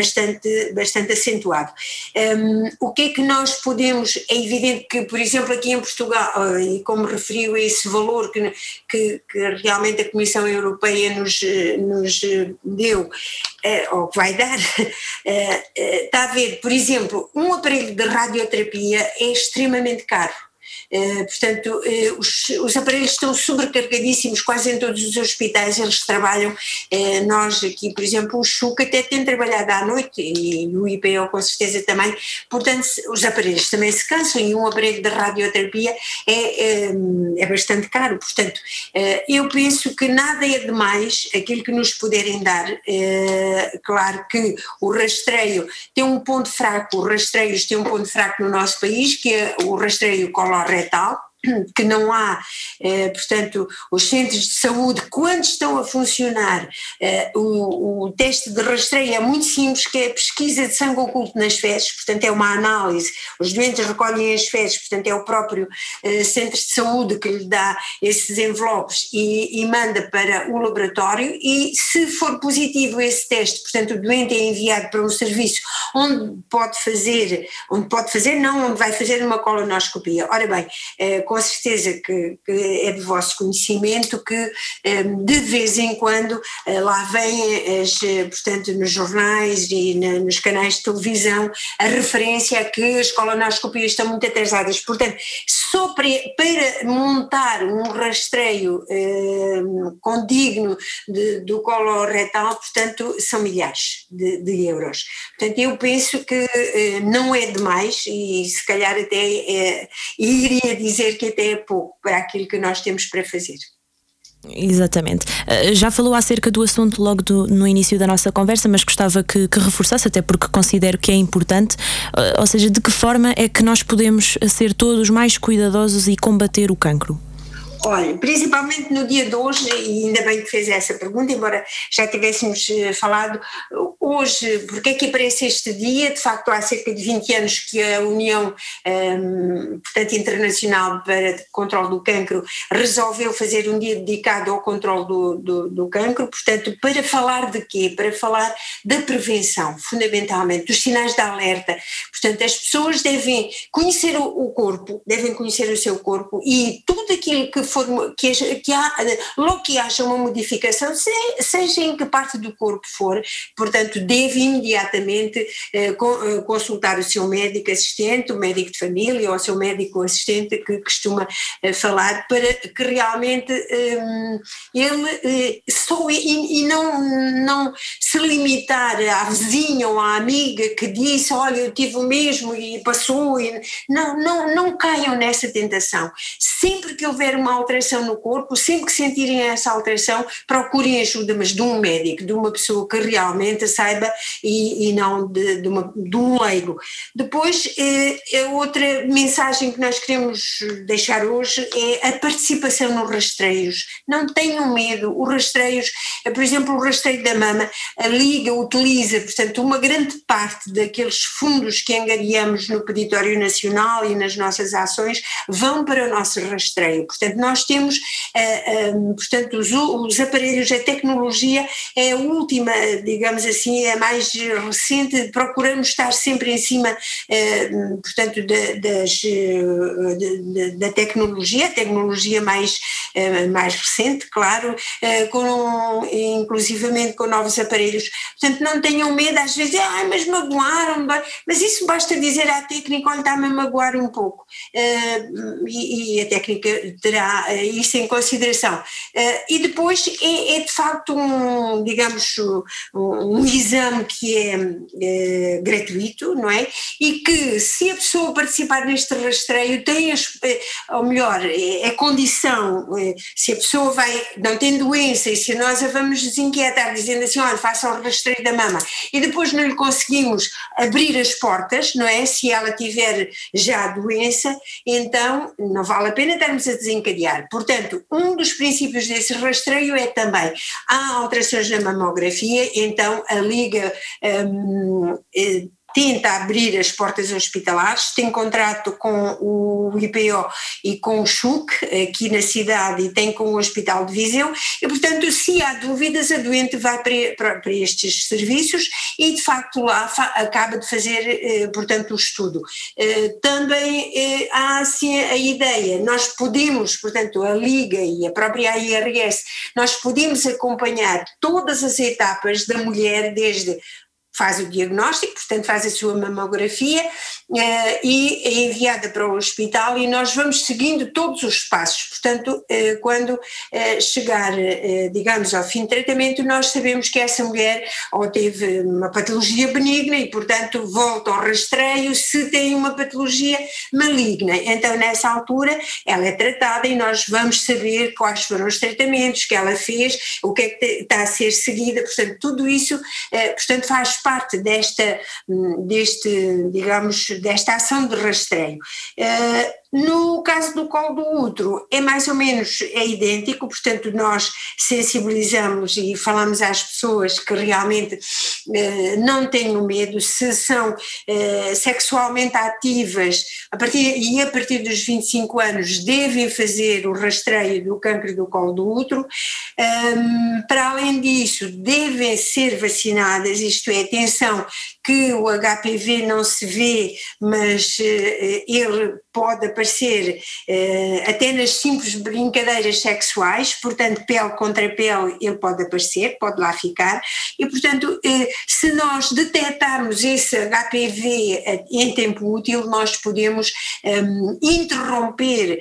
bastante, 0.00 0.72
bastante 0.72 1.12
acentuado. 1.12 1.72
Um, 2.16 2.70
o 2.80 2.92
que 2.92 3.02
é 3.02 3.08
que 3.10 3.22
nós 3.22 3.56
podemos, 3.56 4.16
é 4.30 4.34
evidente 4.34 4.86
que, 4.90 5.02
por 5.02 5.18
exemplo, 5.18 5.52
aqui 5.52 5.72
em 5.72 5.80
Portugal, 5.80 6.32
ah, 6.34 6.60
e 6.60 6.82
como 6.82 7.04
referiu 7.04 7.56
esse 7.56 7.88
valor 7.88 8.32
que, 8.32 8.52
que, 8.88 9.22
que 9.30 9.38
realmente 9.62 10.02
a 10.02 10.10
Comissão 10.10 10.48
Europeia 10.48 11.14
nos, 11.14 11.40
nos 11.78 12.20
deu, 12.64 13.02
uh, 13.02 13.96
ou 13.96 14.08
que 14.08 14.16
vai 14.16 14.34
dar, 14.34 14.58
está 15.24 16.24
a 16.24 16.34
ver, 16.34 16.60
por 16.60 16.72
exemplo, 16.72 17.30
um 17.34 17.52
aparelho 17.54 17.94
de 17.94 18.04
radioterapia 18.04 19.00
é 19.18 19.32
extremamente 19.32 20.04
caro 20.04 20.32
eh, 20.32 20.49
portanto, 20.90 21.80
eh, 21.84 22.12
os, 22.18 22.48
os, 22.60 22.76
aparelhos 22.76 23.12
estão 23.12 23.32
sobrecarregadíssimos 23.32 24.42
quase 24.42 24.72
em 24.72 24.78
todos 24.78 25.02
os 25.04 25.16
hospitais, 25.16 25.78
eles 25.78 26.04
trabalham, 26.04 26.54
eh, 26.90 27.20
nós 27.20 27.62
aqui, 27.62 27.92
por 27.94 28.02
exemplo, 28.02 28.40
o 28.40 28.44
Chuca 28.44 28.82
até 28.82 29.02
tem 29.02 29.24
trabalhado 29.24 29.70
à 29.70 29.84
noite 29.84 30.20
e, 30.20 30.66
o 30.76 30.88
IPO 30.88 31.28
com 31.30 31.40
certeza 31.40 31.82
também, 31.82 32.14
portanto, 32.48 32.86
os 33.08 33.24
aparelhos 33.24 33.68
também 33.70 33.92
se 33.92 34.08
cansam 34.08 34.42
e 34.42 34.54
um 34.54 34.66
aparelho 34.66 35.02
de 35.02 35.08
radioterapia 35.08 35.94
é, 36.26 36.32
é, 36.32 36.92
é 37.38 37.46
bastante 37.46 37.88
caro, 37.88 38.18
portanto, 38.18 38.60
eu 39.28 39.48
penso 39.48 39.94
que 39.94 40.08
nada 40.08 40.46
é 40.46 40.58
demais 40.60 41.28
aquilo 41.34 41.62
que 41.62 41.72
nos 41.72 41.94
puderem 41.94 42.42
dar, 42.42 42.66
claro 43.84 44.26
que 44.28 44.56
o 44.80 44.92
rastreio 44.92 45.68
tem 45.94 46.04
um 46.04 46.20
ponto 46.20 46.48
fraco, 46.48 46.98
os 46.98 47.08
rastreios 47.08 47.64
têm 47.64 47.76
um 47.76 47.84
ponto 47.84 48.08
fraco 48.08 48.42
no 48.42 48.50
nosso 48.50 48.80
país, 48.80 49.16
que 49.16 49.32
é 49.32 49.56
o 49.62 49.76
rastreio 49.76 50.30
colorectal 50.32 50.59
tal 50.90 51.29
que 51.74 51.84
não 51.84 52.12
há, 52.12 52.40
eh, 52.80 53.08
portanto, 53.08 53.66
os 53.90 54.08
centros 54.08 54.40
de 54.40 54.54
saúde, 54.54 55.02
quando 55.10 55.44
estão 55.44 55.78
a 55.78 55.84
funcionar, 55.84 56.68
eh, 57.00 57.30
o, 57.34 58.06
o, 58.06 58.12
teste 58.12 58.50
de 58.50 58.60
rastreio 58.60 59.14
é 59.14 59.20
muito 59.20 59.44
simples, 59.44 59.86
que 59.86 59.98
é 59.98 60.06
a 60.08 60.14
pesquisa 60.14 60.68
de 60.68 60.74
sangue 60.74 61.00
oculto 61.00 61.38
nas 61.38 61.58
fezes, 61.58 61.92
portanto 61.92 62.24
é 62.24 62.30
uma 62.30 62.52
análise, 62.52 63.12
os 63.38 63.52
doentes 63.52 63.86
recolhem 63.86 64.34
as 64.34 64.48
fezes, 64.48 64.78
portanto 64.78 65.06
é 65.06 65.14
o 65.14 65.24
próprio 65.24 65.68
eh, 66.02 66.24
centro 66.24 66.56
de 66.56 66.72
saúde 66.72 67.18
que 67.18 67.28
lhe 67.28 67.44
dá 67.44 67.76
esses 68.02 68.36
envelopes 68.36 69.08
e, 69.12 69.60
e, 69.60 69.66
manda 69.66 70.08
para 70.10 70.50
o 70.50 70.58
laboratório 70.58 71.38
e 71.40 71.72
se 71.74 72.06
for 72.06 72.38
positivo 72.40 73.00
esse 73.00 73.28
teste, 73.28 73.62
portanto 73.62 73.94
o 73.94 74.02
doente 74.02 74.34
é 74.34 74.38
enviado 74.38 74.90
para 74.90 75.02
um 75.02 75.08
serviço 75.08 75.60
onde 75.94 76.42
pode 76.50 76.82
fazer, 76.82 77.48
onde 77.70 77.88
pode 77.88 78.12
fazer, 78.12 78.36
não, 78.36 78.70
onde 78.70 78.78
vai 78.78 78.92
fazer 78.92 79.24
uma 79.24 79.38
colonoscopia. 79.38 80.28
Ora 80.30 80.46
bem, 80.46 80.66
eh, 80.98 81.20
com 81.30 81.40
certeza 81.40 81.92
que, 82.04 82.40
que, 82.44 82.80
é 82.86 82.90
de 82.90 83.02
vosso 83.02 83.36
conhecimento 83.38 84.20
que 84.24 84.52
eh, 84.82 85.04
de 85.04 85.38
vez 85.38 85.78
em 85.78 85.94
quando 85.94 86.42
eh, 86.66 86.80
lá 86.80 87.04
vem, 87.04 87.80
as, 87.80 88.02
eh, 88.02 88.24
portanto, 88.24 88.72
nos 88.72 88.90
jornais 88.90 89.70
e 89.70 89.94
nos 89.94 90.40
canais 90.40 90.78
de 90.78 90.82
televisão 90.82 91.48
a 91.78 91.84
referência 91.84 92.58
a 92.58 92.64
que 92.64 92.98
as 92.98 93.12
colonoscopias 93.12 93.92
estão 93.92 94.08
muito 94.08 94.26
atrasadas. 94.26 94.80
Portanto, 94.80 95.16
só 95.48 95.94
para, 95.94 96.08
para 96.36 96.84
montar 96.84 97.62
um 97.62 97.84
rastreio 97.90 98.84
condigno 100.00 100.76
de, 101.06 101.44
do 101.44 101.62
colo 101.62 102.06
retal, 102.06 102.56
portanto, 102.56 103.14
são 103.20 103.40
milhares 103.40 104.06
de, 104.10 104.42
de 104.42 104.66
euros. 104.66 105.04
Portanto, 105.38 105.58
eu 105.60 105.76
penso 105.76 106.24
que 106.24 107.00
não 107.04 107.32
é 107.32 107.46
demais 107.46 108.02
e 108.08 108.44
se 108.46 108.66
calhar 108.66 108.98
até 108.98 109.88
iria 110.18 110.74
dizer 110.74 111.19
que 111.20 111.28
até 111.28 111.52
é 111.52 111.56
pouco 111.56 111.98
para 112.02 112.16
aquilo 112.16 112.48
que 112.48 112.58
nós 112.58 112.80
temos 112.80 113.04
para 113.04 113.22
fazer. 113.22 113.58
Exatamente. 114.48 115.26
Uh, 115.26 115.74
já 115.74 115.90
falou 115.90 116.14
acerca 116.14 116.50
do 116.50 116.62
assunto 116.62 117.02
logo 117.02 117.22
do, 117.22 117.46
no 117.46 117.68
início 117.68 117.98
da 117.98 118.06
nossa 118.06 118.32
conversa, 118.32 118.70
mas 118.70 118.82
gostava 118.82 119.22
que, 119.22 119.46
que 119.46 119.58
reforçasse, 119.58 120.08
até 120.08 120.22
porque 120.22 120.48
considero 120.48 120.96
que 120.96 121.12
é 121.12 121.14
importante. 121.14 121.76
Uh, 122.16 122.40
ou 122.40 122.46
seja, 122.46 122.70
de 122.70 122.80
que 122.80 122.90
forma 122.90 123.34
é 123.36 123.50
que 123.50 123.62
nós 123.62 123.82
podemos 123.82 124.38
ser 124.48 124.72
todos 124.72 125.10
mais 125.10 125.36
cuidadosos 125.36 126.08
e 126.08 126.16
combater 126.16 126.70
o 126.70 126.76
cancro? 126.76 127.20
Olha, 127.86 128.14
principalmente 128.18 128.92
no 128.92 129.06
dia 129.06 129.24
de 129.24 129.34
hoje, 129.34 129.66
e 129.70 130.04
ainda 130.06 130.22
bem 130.22 130.42
que 130.42 130.50
fez 130.50 130.68
essa 130.68 130.94
pergunta, 130.94 131.32
embora 131.32 131.64
já 131.90 132.06
tivéssemos 132.06 132.68
eh, 132.68 132.92
falado, 132.92 133.40
hoje, 133.98 134.58
porque 134.60 134.90
é 134.90 134.94
que 134.94 135.06
aparece 135.06 135.46
este 135.46 135.72
dia? 135.72 136.10
De 136.10 136.20
facto, 136.20 136.50
há 136.50 136.60
cerca 136.60 136.92
de 136.94 137.02
20 137.02 137.34
anos 137.34 137.58
que 137.60 137.82
a 137.82 138.00
União 138.00 138.48
um, 138.48 138.90
ehm, 138.90 139.80
portanto, 139.80 140.12
Internacional 140.14 141.02
para 141.04 141.36
o 141.36 141.52
Controlo 141.52 141.88
do 141.88 142.02
Cancro 142.02 142.44
resolveu 142.70 143.32
fazer 143.32 143.68
um 143.68 143.78
dia 143.78 143.96
dedicado 143.96 144.50
ao 144.50 144.60
controle 144.60 145.06
do, 145.06 145.36
do, 145.36 145.70
do 145.70 145.88
cancro, 145.88 146.28
portanto, 146.28 146.76
para 146.82 147.02
falar 147.02 147.50
de 147.50 147.62
quê? 147.64 147.94
Para 147.96 148.12
falar 148.12 148.54
da 148.84 149.00
prevenção, 149.02 149.76
fundamentalmente, 149.78 150.66
dos 150.66 150.82
sinais 150.82 151.14
de 151.14 151.20
alerta. 151.20 151.78
Portanto, 152.10 152.44
as 152.44 152.56
pessoas 152.56 153.02
devem 153.02 153.50
conhecer 153.70 154.16
o, 154.18 154.24
o 154.24 154.50
corpo, 154.52 155.02
devem 155.06 155.32
conhecer 155.32 155.70
o 155.72 155.76
seu 155.76 155.98
corpo 155.98 156.42
e 156.44 156.82
tudo 156.86 157.12
aquilo 157.12 157.50
que 157.50 157.69
que, 158.16 158.56
que 158.56 158.72
há, 158.72 158.96
logo 159.36 159.62
que 159.62 159.78
haja 159.78 160.04
uma 160.04 160.18
modificação, 160.18 160.92
seja 160.94 161.80
em 161.80 161.96
que 161.96 162.04
parte 162.04 162.38
do 162.38 162.54
corpo 162.54 162.86
for, 162.86 163.22
portanto, 163.56 164.00
deve 164.00 164.40
imediatamente 164.40 165.38
eh, 165.72 165.88
eh, 165.88 165.94
consultar 166.46 166.98
o 166.98 167.04
seu 167.04 167.26
médico 167.26 167.70
assistente, 167.70 168.32
o 168.32 168.38
médico 168.38 168.72
de 168.72 168.78
família 168.78 169.30
ou 169.30 169.36
o 169.36 169.38
seu 169.38 169.56
médico 169.56 170.02
assistente 170.02 170.58
que 170.58 170.78
costuma 170.78 171.26
eh, 171.62 171.72
falar, 171.72 172.26
para 172.28 172.54
que 172.54 172.82
realmente 172.82 173.52
um, 173.52 174.40
ele 174.74 175.62
só 175.68 176.08
e, 176.10 176.60
e, 176.60 176.66
não, 176.66 177.44
não 177.44 177.72
se 178.00 178.18
limitar 178.18 179.00
à 179.00 179.24
vizinha 179.24 179.88
ou 179.88 179.98
à 179.98 180.16
amiga 180.16 180.68
que 180.70 180.86
disse, 180.86 181.32
olha, 181.32 181.60
eu 181.60 181.72
tive 181.72 181.96
o 181.96 182.02
mesmo 182.02 182.54
e 182.54 182.82
passou, 182.82 183.40
e, 183.40 183.60
não, 183.88 184.18
não, 184.18 184.54
não 184.54 184.76
caiam 184.76 185.16
nessa 185.16 185.48
tentação. 185.48 186.10
Sempre 186.38 186.94
que 186.94 187.06
houver 187.06 187.36
uma 187.36 187.59
alteração 187.60 188.04
no 188.04 188.16
corpo, 188.16 188.56
sempre 188.56 188.86
que 188.86 188.92
sentirem 188.92 189.40
essa 189.42 189.70
alteração, 189.70 190.24
procurem 190.46 191.00
ajuda, 191.00 191.34
mas 191.34 191.48
de 191.48 191.62
um 191.62 191.78
médico, 191.78 192.24
de 192.24 192.32
uma 192.32 192.50
pessoa 192.52 192.88
que 192.88 192.98
realmente 192.98 193.66
saiba 193.68 194.12
e, 194.42 194.88
e 194.88 194.92
não 194.92 195.26
de, 195.26 195.62
de, 195.62 195.68
uma, 195.68 195.92
de, 195.94 196.16
um 196.16 196.40
leigo. 196.40 196.78
Depois, 197.14 197.68
eh, 197.78 198.40
a 198.44 198.50
outra 198.50 199.06
mensagem 199.06 199.72
que 199.72 199.80
nós 199.80 199.98
queremos 199.98 200.58
deixar 200.86 201.24
hoje 201.24 201.68
é 201.74 202.08
a 202.08 202.12
participação 202.18 202.94
nos 202.94 203.10
rastreios. 203.10 203.86
Não 204.06 204.26
tenham 204.26 204.72
medo, 204.72 205.14
os 205.18 205.28
rastreios, 205.28 205.90
eh, 206.24 206.30
por 206.30 206.42
exemplo, 206.42 206.74
o 206.74 206.82
rastreio 206.82 207.22
da 207.22 207.34
mama, 207.34 207.70
a 207.98 208.08
Liga 208.08 208.52
utiliza, 208.52 209.20
portanto, 209.20 209.62
uma 209.62 209.78
grande 209.78 210.18
parte 210.26 210.72
daqueles 210.72 211.22
fundos 211.22 211.82
que 211.82 211.96
angariamos 211.96 212.68
no 212.68 212.84
Peditório 212.84 213.38
Nacional 213.38 214.10
e 214.10 214.14
nas 214.14 214.36
nossas 214.36 214.74
ações 214.74 215.22
vão 215.48 215.84
para 215.84 216.06
o 216.06 216.10
nosso 216.10 216.40
rastreio. 216.40 217.06
Portanto, 217.06 217.36
nós 217.36 217.49
temos, 217.58 217.96
uh, 217.96 218.96
um, 218.96 219.14
portanto, 219.14 219.56
os, 219.58 219.72
os, 219.72 220.20
aparelhos, 220.20 220.70
a 220.72 220.78
tecnologia 220.78 221.68
é 221.96 222.12
a 222.12 222.16
última, 222.16 222.72
digamos 223.04 223.44
assim, 223.44 223.84
é 223.84 223.92
a 223.92 223.96
mais 223.96 224.32
recente, 224.32 225.28
procuramos 225.32 225.88
estar 225.88 226.12
sempre 226.12 226.52
em 226.52 226.58
cima, 226.58 226.90
uh, 226.90 228.00
portanto, 228.02 228.46
da, 228.46 228.74
das, 228.80 229.20
uh, 229.24 230.78
da 230.78 230.92
tecnologia, 230.92 231.66
a 231.66 231.70
tecnologia 231.70 232.40
mais, 232.40 232.78
mais 233.50 233.74
recente, 233.74 234.26
claro, 234.30 234.74
com, 235.30 236.06
inclusivamente 236.10 237.14
com 237.14 237.26
novos 237.26 237.58
aparelhos. 237.58 238.04
Portanto, 238.40 238.62
não 238.62 238.80
tenham 238.80 239.14
medo, 239.14 239.38
às 239.38 239.56
vezes, 239.56 239.74
ah, 239.74 240.04
mas 240.08 240.26
magoaram, 240.26 241.06
mas 241.46 241.60
isso 241.60 241.86
basta 241.86 242.18
dizer 242.18 242.48
à 242.48 242.62
técnica, 242.62 243.10
olha, 243.10 243.20
está-me 243.20 243.46
a 243.46 243.50
magoar 243.50 243.96
um 243.96 244.08
pouco. 244.08 244.44
e, 245.66 246.16
e 246.16 246.20
a 246.20 246.26
técnica 246.26 246.68
terá 247.00 247.39
uh, 247.48 247.78
isso 247.78 247.96
em 247.96 248.06
consideração. 248.06 248.76
Uh, 248.76 249.40
e 249.48 249.58
depois 249.60 250.06
é, 250.20 250.56
é, 250.56 250.60
de 250.60 250.72
facto 250.72 251.14
um, 251.16 251.84
digamos, 251.84 252.36
um, 252.94 253.38
um 253.38 253.44
exame 253.44 254.04
que 254.04 254.36
é 254.36 254.56
uh, 254.56 255.62
gratuito, 255.62 256.34
não 256.34 256.50
é? 256.50 256.66
E 257.00 257.20
que 257.20 257.60
se 257.60 257.90
a 257.90 257.94
pessoa 257.94 258.34
participar 258.34 258.86
neste 258.86 259.14
rastreio 259.14 259.84
tem, 259.84 260.12
as, 260.12 260.28
ou 260.90 261.04
melhor, 261.04 261.44
é, 261.44 261.88
é 261.88 261.90
condição, 261.90 262.88
se 263.36 263.52
a 263.52 263.56
pessoa 263.56 263.92
vai, 263.92 264.26
não 264.36 264.56
tem 264.56 264.78
doença 264.78 265.30
e 265.30 265.36
se 265.36 265.54
nós 265.54 265.82
a 265.82 265.88
vamos 265.88 266.22
desinquietar 266.22 266.94
dizendo 266.94 267.24
assim, 267.24 267.40
olha, 267.40 267.56
faça 267.58 267.90
o 267.90 268.02
rastreio 268.02 268.42
da 268.42 268.52
mama 268.52 268.78
e 269.12 269.20
depois 269.20 269.52
não 269.52 269.66
lhe 269.66 269.74
conseguimos 269.74 270.50
abrir 270.76 271.18
as 271.18 271.34
portas, 271.34 271.94
não 271.94 272.06
é? 272.06 272.24
Se 272.26 272.50
ela 272.50 272.72
tiver 272.72 273.30
já 273.54 273.84
a 273.84 273.88
doença, 273.88 274.56
então 274.86 275.52
não 275.58 275.84
vale 275.84 276.08
a 276.08 276.12
pena 276.12 276.34
estarmos 276.34 276.66
a 276.68 276.72
desencadear. 276.72 277.29
Portanto, 277.50 278.04
um 278.10 278.36
dos 278.36 278.52
princípios 278.52 279.06
desse 279.06 279.32
rastreio 279.34 279.94
é 279.94 280.06
também, 280.06 280.52
há 280.88 281.16
alterações 281.16 281.70
na 281.70 281.80
mamografia, 281.80 282.70
então 282.74 283.22
a 283.28 283.36
Liga 283.36 283.92
um, 284.46 285.18
eh, 285.34 285.68
tenta 285.94 286.30
abrir 286.36 286.78
as 286.78 286.90
portas 286.92 287.32
hospitalares, 287.32 288.12
tem 288.14 288.30
contrato 288.30 288.92
com 288.92 289.36
o 289.40 289.98
IPO 289.98 290.48
e 290.84 290.98
com 290.98 291.20
o 291.20 291.26
CHUC 291.26 291.84
aqui 292.02 292.28
na 292.30 292.42
cidade 292.42 293.02
e 293.02 293.12
tem 293.12 293.32
com 293.32 293.44
o 293.44 293.58
Hospital 293.58 294.04
de 294.06 294.12
Viseu 294.12 294.52
e 294.82 294.88
portanto 294.88 295.30
se 295.32 295.62
há 295.62 295.74
dúvidas 295.74 296.30
a 296.30 296.38
doente 296.38 296.76
vai 296.76 297.02
para, 297.36 297.60
para, 297.60 297.72
estes 297.72 298.26
serviços 298.26 298.84
e 299.18 299.34
de 299.34 299.42
facto 299.42 299.82
lá 299.82 300.12
acaba 300.34 300.78
de 300.78 300.88
fazer 300.88 301.26
eh, 301.26 301.68
portanto 301.68 302.12
o 302.12 302.16
estudo. 302.16 302.62
Eh, 302.96 303.36
também 303.40 304.12
eh, 304.16 304.48
há 304.52 304.78
assim 304.78 305.18
a 305.20 305.36
ideia, 305.36 305.98
nós 306.02 306.28
podemos, 306.28 306.96
portanto 306.96 307.42
a 307.42 307.54
Liga 307.54 308.00
e 308.00 308.26
a 308.26 308.32
própria 308.32 308.76
IRS, 308.76 309.44
nós 309.76 309.96
podemos 309.96 310.46
acompanhar 310.46 311.24
todas 311.40 311.82
as 311.82 311.98
etapas 311.98 312.66
da 312.66 312.78
mulher 312.78 313.34
desde 313.34 313.78
faz 314.40 314.58
o 314.58 314.64
diagnóstico, 314.64 315.34
portanto 315.34 315.66
faz 315.66 315.84
a 315.84 315.90
sua 315.90 316.14
mamografia 316.14 317.04
uh, 317.04 317.98
e 318.02 318.42
é 318.42 318.52
enviada 318.68 319.10
para 319.10 319.28
o 319.28 319.36
hospital 319.36 319.98
e 319.98 320.06
nós 320.06 320.34
vamos 320.34 320.64
seguindo 320.64 321.12
todos 321.12 321.42
os 321.42 321.64
passos. 321.64 322.08
Portanto, 322.08 322.48
uh, 322.48 323.00
quando 323.02 323.34
uh, 323.34 324.00
chegar, 324.00 324.52
digamos, 325.12 325.52
ao 325.52 325.62
fim 325.62 325.82
do 325.82 325.88
tratamento, 325.88 326.42
nós 326.42 326.68
sabemos 326.68 327.10
que 327.10 327.18
essa 327.18 327.44
mulher 327.44 327.86
ou 328.14 328.30
teve 328.30 328.80
uma 328.80 329.10
patologia 329.10 329.68
benigna 329.68 330.16
e, 330.16 330.30
portanto, 330.30 330.86
volta 330.86 331.30
ao 331.30 331.42
rastreio 331.42 332.14
se 332.14 332.50
tem 332.50 332.74
uma 332.74 332.96
patologia 332.96 333.58
maligna. 333.92 334.56
Então, 334.56 334.96
nessa 334.96 335.28
altura, 335.28 335.78
ela 336.06 336.24
é 336.24 336.32
tratada 336.32 336.88
e 336.88 336.96
nós 336.96 337.26
vamos 337.28 337.62
saber 337.62 338.14
quais 338.14 338.44
foram 338.44 338.66
os 338.66 338.78
tratamentos 338.78 339.44
que 339.44 339.54
ela 339.54 339.76
fez, 339.76 340.38
o 340.42 340.54
que 340.54 340.62
é 340.62 340.68
que 340.70 340.84
está 341.02 341.22
a 341.22 341.26
ser 341.26 341.50
seguida, 341.50 342.00
portanto, 342.02 342.38
tudo 342.40 342.66
isso, 342.66 342.98
portanto, 343.30 343.86
faz 343.86 344.16
parte 344.22 344.29
desta, 344.62 345.20
hum, 345.48 345.86
deste, 345.86 346.70
digamos, 346.70 347.28
desta 347.40 347.74
ação 347.74 348.06
de 348.06 348.16
rastreio. 348.16 348.78
No 349.92 350.42
caso 350.42 350.74
do 350.74 350.88
colo 350.88 351.14
do 351.14 351.42
útero, 351.42 351.86
é 351.90 352.00
mais 352.00 352.28
ou 352.28 352.34
menos 352.34 352.80
é 352.80 353.04
idêntico, 353.04 353.68
portanto, 353.68 354.12
nós 354.12 354.50
sensibilizamos 354.78 355.96
e 355.96 356.14
falamos 356.16 356.62
às 356.62 356.82
pessoas 356.82 357.40
que 357.40 357.54
realmente 357.54 358.18
eh, 358.72 359.16
não 359.16 359.46
tenham 359.46 359.84
medo, 359.84 360.20
se 360.20 360.52
são 360.54 360.94
eh, 361.26 361.74
sexualmente 361.74 362.56
ativas 362.56 363.44
a 363.72 363.76
partir, 363.76 364.16
e 364.16 364.40
a 364.40 364.46
partir 364.46 364.78
dos 364.78 365.04
25 365.04 365.58
anos 365.60 366.04
devem 366.04 366.48
fazer 366.48 367.06
o 367.08 367.12
rastreio 367.12 367.84
do 367.84 367.98
câncer 367.98 368.36
do 368.36 368.46
colo 368.46 368.72
do 368.72 368.88
útero. 368.88 369.26
Um, 369.78 370.62
para 370.68 370.90
além 370.90 371.20
disso, 371.20 371.68
devem 371.68 372.36
ser 372.36 372.78
vacinadas, 372.78 373.58
isto 373.58 373.90
é, 373.90 374.02
atenção, 374.02 374.64
que 375.04 375.32
o 375.32 375.46
HPV 375.46 376.26
não 376.26 376.44
se 376.44 376.66
vê, 376.66 377.14
mas 377.40 377.96
eh, 378.00 378.64
ele 378.68 379.18
pode 379.32 379.66
aparecer 379.66 380.40
eh, 380.68 381.24
até 381.26 381.52
nas 381.52 381.70
simples 381.70 382.14
brincadeiras 382.16 383.00
sexuais, 383.00 383.74
portanto, 383.80 384.24
pele 384.26 384.50
contra 384.50 384.88
pele 384.90 385.36
ele 385.40 385.56
pode 385.56 385.82
aparecer, 385.82 386.36
pode 386.38 386.60
lá 386.60 386.72
ficar, 386.72 387.20
e 387.58 387.66
portanto, 387.66 388.18
eh, 388.24 388.48
se 388.66 388.92
nós 388.92 389.32
detectarmos 389.32 390.24
esse 390.24 390.56
HPV 390.66 391.84
em 391.90 392.14
tempo 392.14 392.52
útil, 392.52 392.86
nós 392.86 393.16
podemos 393.16 393.72
um, 394.04 394.58
interromper, 394.62 395.80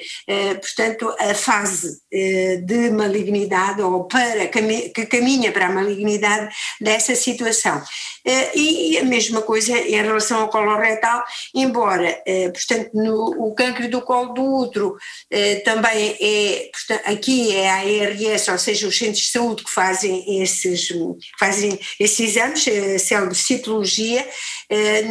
portanto, 0.62 1.14
a 1.20 1.34
fase 1.34 2.02
de 2.66 2.90
malignidade 2.92 3.82
ou 3.82 4.06
para 4.06 4.48
que 4.48 5.06
caminha 5.06 5.52
para 5.52 5.68
a 5.68 5.72
malignidade 5.72 6.54
dessa 6.80 7.16
situação. 7.16 7.82
E 8.56 8.98
a 8.98 9.04
mesma 9.04 9.42
coisa 9.42 9.78
em 9.78 10.02
relação 10.02 10.42
ao 10.42 10.50
colo 10.50 10.78
retal, 10.78 11.24
embora, 11.54 12.22
portanto, 12.54 12.92
no, 12.94 13.48
o 13.48 13.56
câncer 13.56 13.88
do 13.89 14.02
colo 14.02 14.34
do 14.34 14.44
útero 14.44 14.96
também 15.63 16.15
é, 16.20 16.70
portanto, 16.72 17.08
aqui 17.08 17.56
é 17.56 17.70
a 17.70 17.76
ARS, 17.78 18.48
ou 18.48 18.58
seja, 18.58 18.88
os 18.88 18.98
centros 18.98 19.24
de 19.24 19.32
saúde 19.32 19.63
que 19.63 19.72
fazem 19.72 20.42
esses, 20.42 20.89
fazem 21.39 21.80
esses 22.00 22.20
exames, 22.20 22.65
a 23.12 23.34
citologia, 23.34 24.28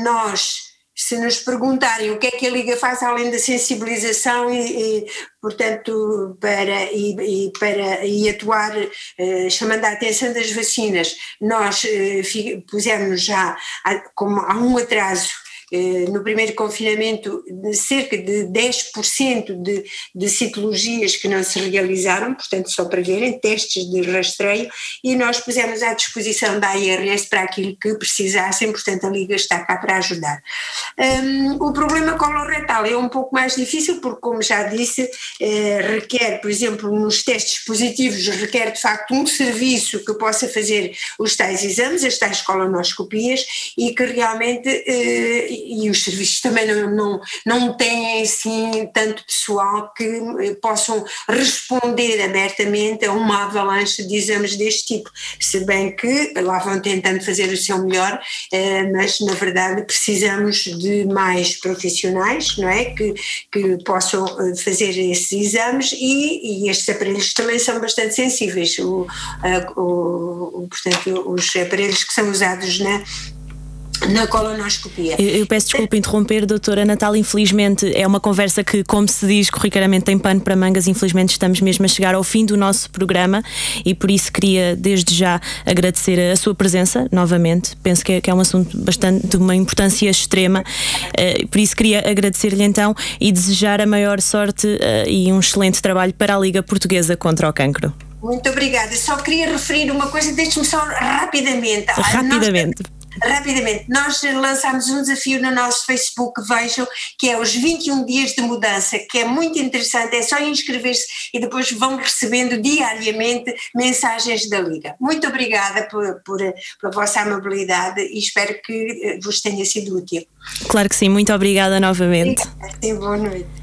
nós 0.02 0.67
se 0.98 1.16
nos 1.16 1.38
perguntarem 1.38 2.10
o 2.10 2.18
que 2.18 2.26
é 2.26 2.30
que 2.32 2.44
a 2.44 2.50
Liga 2.50 2.76
faz 2.76 3.04
além 3.04 3.30
da 3.30 3.38
sensibilização 3.38 4.52
e, 4.52 5.04
e 5.04 5.06
portanto, 5.40 6.36
para, 6.40 6.92
e, 6.92 7.46
e, 7.46 7.52
para 7.52 8.04
e 8.04 8.28
atuar 8.28 8.72
eh, 9.16 9.48
chamando 9.48 9.84
a 9.84 9.92
atenção 9.92 10.32
das 10.32 10.50
vacinas, 10.50 11.16
nós 11.40 11.84
eh, 11.84 12.22
pusemos 12.68 13.22
já, 13.22 13.56
como 14.16 14.40
há 14.40 14.56
um 14.56 14.76
atraso 14.76 15.30
no 16.10 16.22
primeiro 16.22 16.54
confinamento 16.54 17.42
cerca 17.72 18.16
de 18.16 18.44
10% 18.46 19.62
de, 19.62 19.84
de 20.14 20.28
citologias 20.28 21.16
que 21.16 21.28
não 21.28 21.42
se 21.42 21.58
realizaram, 21.60 22.34
portanto 22.34 22.70
só 22.70 22.84
para 22.84 23.02
verem, 23.02 23.38
testes 23.38 23.88
de 23.90 24.02
rastreio, 24.02 24.70
e 25.02 25.14
nós 25.14 25.40
pusemos 25.40 25.82
à 25.82 25.94
disposição 25.94 26.58
da 26.58 26.68
ARS 26.68 27.26
para 27.26 27.42
aquilo 27.42 27.76
que 27.76 27.94
precisassem, 27.94 28.70
portanto 28.72 29.06
a 29.06 29.10
Liga 29.10 29.34
está 29.34 29.64
cá 29.64 29.76
para 29.76 29.96
ajudar. 29.96 30.42
Um, 30.98 31.54
o 31.62 31.72
problema 31.72 32.16
coloretal 32.16 32.86
é 32.86 32.96
um 32.96 33.08
pouco 33.08 33.34
mais 33.34 33.54
difícil 33.54 34.00
porque, 34.00 34.20
como 34.20 34.42
já 34.42 34.64
disse, 34.64 35.08
eh, 35.40 35.80
requer, 35.82 36.40
por 36.40 36.50
exemplo, 36.50 36.90
nos 36.98 37.22
testes 37.22 37.64
positivos, 37.64 38.26
requer 38.28 38.72
de 38.72 38.80
facto 38.80 39.14
um 39.14 39.26
serviço 39.26 40.04
que 40.04 40.14
possa 40.14 40.48
fazer 40.48 40.96
os 41.18 41.36
tais 41.36 41.64
exames, 41.64 42.04
as 42.04 42.18
tais 42.18 42.40
colonoscopias, 42.42 43.44
e 43.76 43.94
que 43.94 44.04
realmente 44.04 44.68
eh, 44.68 45.48
e 45.66 45.90
os 45.90 46.02
serviços 46.02 46.40
também 46.40 46.66
não, 46.66 46.90
não, 46.90 47.20
não 47.44 47.76
têm 47.76 48.22
assim 48.22 48.88
tanto 48.92 49.24
pessoal 49.24 49.92
que 49.94 50.04
eh, 50.04 50.54
possam 50.60 51.04
responder 51.28 52.22
abertamente 52.22 53.04
a 53.04 53.12
uma 53.12 53.44
avalanche 53.44 54.06
de 54.06 54.16
exames 54.16 54.56
deste 54.56 54.96
tipo, 54.96 55.10
se 55.40 55.64
bem 55.64 55.94
que 55.94 56.32
lá 56.40 56.58
vão 56.58 56.80
tentando 56.80 57.24
fazer 57.24 57.48
o 57.48 57.56
seu 57.56 57.78
melhor, 57.84 58.20
eh, 58.52 58.90
mas 58.90 59.20
na 59.20 59.34
verdade 59.34 59.82
precisamos 59.82 60.64
de 60.64 61.04
mais 61.06 61.56
profissionais, 61.56 62.56
não 62.56 62.68
é, 62.68 62.86
que, 62.86 63.14
que 63.52 63.84
possam 63.84 64.26
eh, 64.26 64.56
fazer 64.56 64.90
esses 64.98 65.32
exames 65.32 65.92
e, 65.92 66.64
e 66.64 66.70
estes 66.70 66.88
aparelhos 66.88 67.32
também 67.32 67.58
são 67.58 67.80
bastante 67.80 68.14
sensíveis, 68.14 68.78
o, 68.78 69.06
o, 69.76 70.68
portanto 70.68 71.30
os 71.30 71.56
aparelhos 71.56 72.04
que 72.04 72.12
são 72.12 72.30
usados 72.30 72.78
na 72.80 73.02
na 74.08 74.26
colonoscopia. 74.26 75.16
Eu, 75.18 75.40
eu, 75.40 75.46
peço 75.46 75.66
desculpa 75.66 75.96
interromper, 75.96 76.46
doutora 76.46 76.84
Natal. 76.84 77.14
Infelizmente 77.16 77.90
é 77.94 78.06
uma 78.06 78.20
conversa 78.20 78.64
que, 78.64 78.82
como 78.84 79.08
se 79.08 79.26
diz 79.26 79.50
corriqueiramente, 79.50 80.04
tem 80.04 80.18
pano 80.18 80.40
para 80.40 80.56
mangas. 80.56 80.86
Infelizmente 80.86 81.30
estamos 81.30 81.60
mesmo 81.60 81.84
a 81.84 81.88
chegar 81.88 82.14
ao 82.14 82.24
fim 82.24 82.44
do 82.44 82.56
nosso 82.56 82.90
programa 82.90 83.42
e 83.84 83.94
por 83.94 84.10
isso 84.10 84.32
queria 84.32 84.76
desde 84.76 85.14
já 85.14 85.40
agradecer 85.64 86.18
a 86.32 86.36
sua 86.36 86.54
presença 86.54 87.08
novamente. 87.12 87.76
Penso 87.82 88.04
que 88.04 88.12
é, 88.12 88.20
que 88.20 88.30
é 88.30 88.34
um 88.34 88.40
assunto 88.40 88.76
bastante 88.78 89.26
de 89.26 89.36
uma 89.36 89.54
importância 89.54 90.08
extrema. 90.08 90.60
Uh, 90.60 91.46
por 91.48 91.58
isso 91.58 91.76
queria 91.76 92.08
agradecer-lhe 92.08 92.62
então 92.62 92.94
e 93.20 93.30
desejar 93.32 93.80
a 93.80 93.86
maior 93.86 94.20
sorte 94.20 94.66
uh, 94.66 95.08
e 95.08 95.32
um 95.32 95.40
excelente 95.40 95.80
trabalho 95.82 96.14
para 96.14 96.36
a 96.36 96.38
Liga 96.38 96.62
Portuguesa 96.62 97.16
contra 97.16 97.48
o 97.48 97.52
Cancro. 97.52 97.92
Muito 98.22 98.48
obrigada. 98.50 98.94
Só 98.96 99.16
queria 99.16 99.50
referir 99.50 99.90
uma 99.90 100.08
coisa, 100.08 100.32
deixe-me 100.32 100.64
só 100.64 100.78
rapidamente. 100.78 101.86
Rapidamente. 101.88 102.82
Nós 102.82 102.97
rapidamente, 103.22 103.84
nós 103.88 104.22
lançámos 104.22 104.88
um 104.88 105.02
desafio 105.02 105.40
no 105.40 105.50
nosso 105.50 105.86
Facebook, 105.86 106.40
vejam, 106.46 106.86
que 107.18 107.28
é 107.28 107.38
os 107.38 107.54
21 107.54 108.04
dias 108.04 108.32
de 108.32 108.42
mudança, 108.42 108.98
que 109.10 109.18
é 109.18 109.24
muito 109.24 109.58
interessante, 109.58 110.16
é 110.16 110.22
só 110.22 110.38
inscrever-se 110.40 111.06
e 111.32 111.40
depois 111.40 111.70
vão 111.72 111.96
recebendo 111.96 112.60
diariamente 112.60 113.54
mensagens 113.74 114.48
da 114.48 114.60
Liga. 114.60 114.94
Muito 115.00 115.26
obrigada 115.26 115.88
por, 115.88 116.20
por, 116.24 116.38
pela 116.80 116.92
vossa 116.92 117.20
amabilidade 117.20 118.00
e 118.00 118.18
espero 118.18 118.60
que 118.62 119.18
vos 119.22 119.40
tenha 119.40 119.64
sido 119.64 119.96
útil. 119.96 120.24
Claro 120.68 120.88
que 120.88 120.96
sim, 120.96 121.08
muito 121.08 121.32
obrigada 121.32 121.80
novamente. 121.80 122.42
Sim, 122.80 122.96
boa 122.96 123.16
noite. 123.16 123.57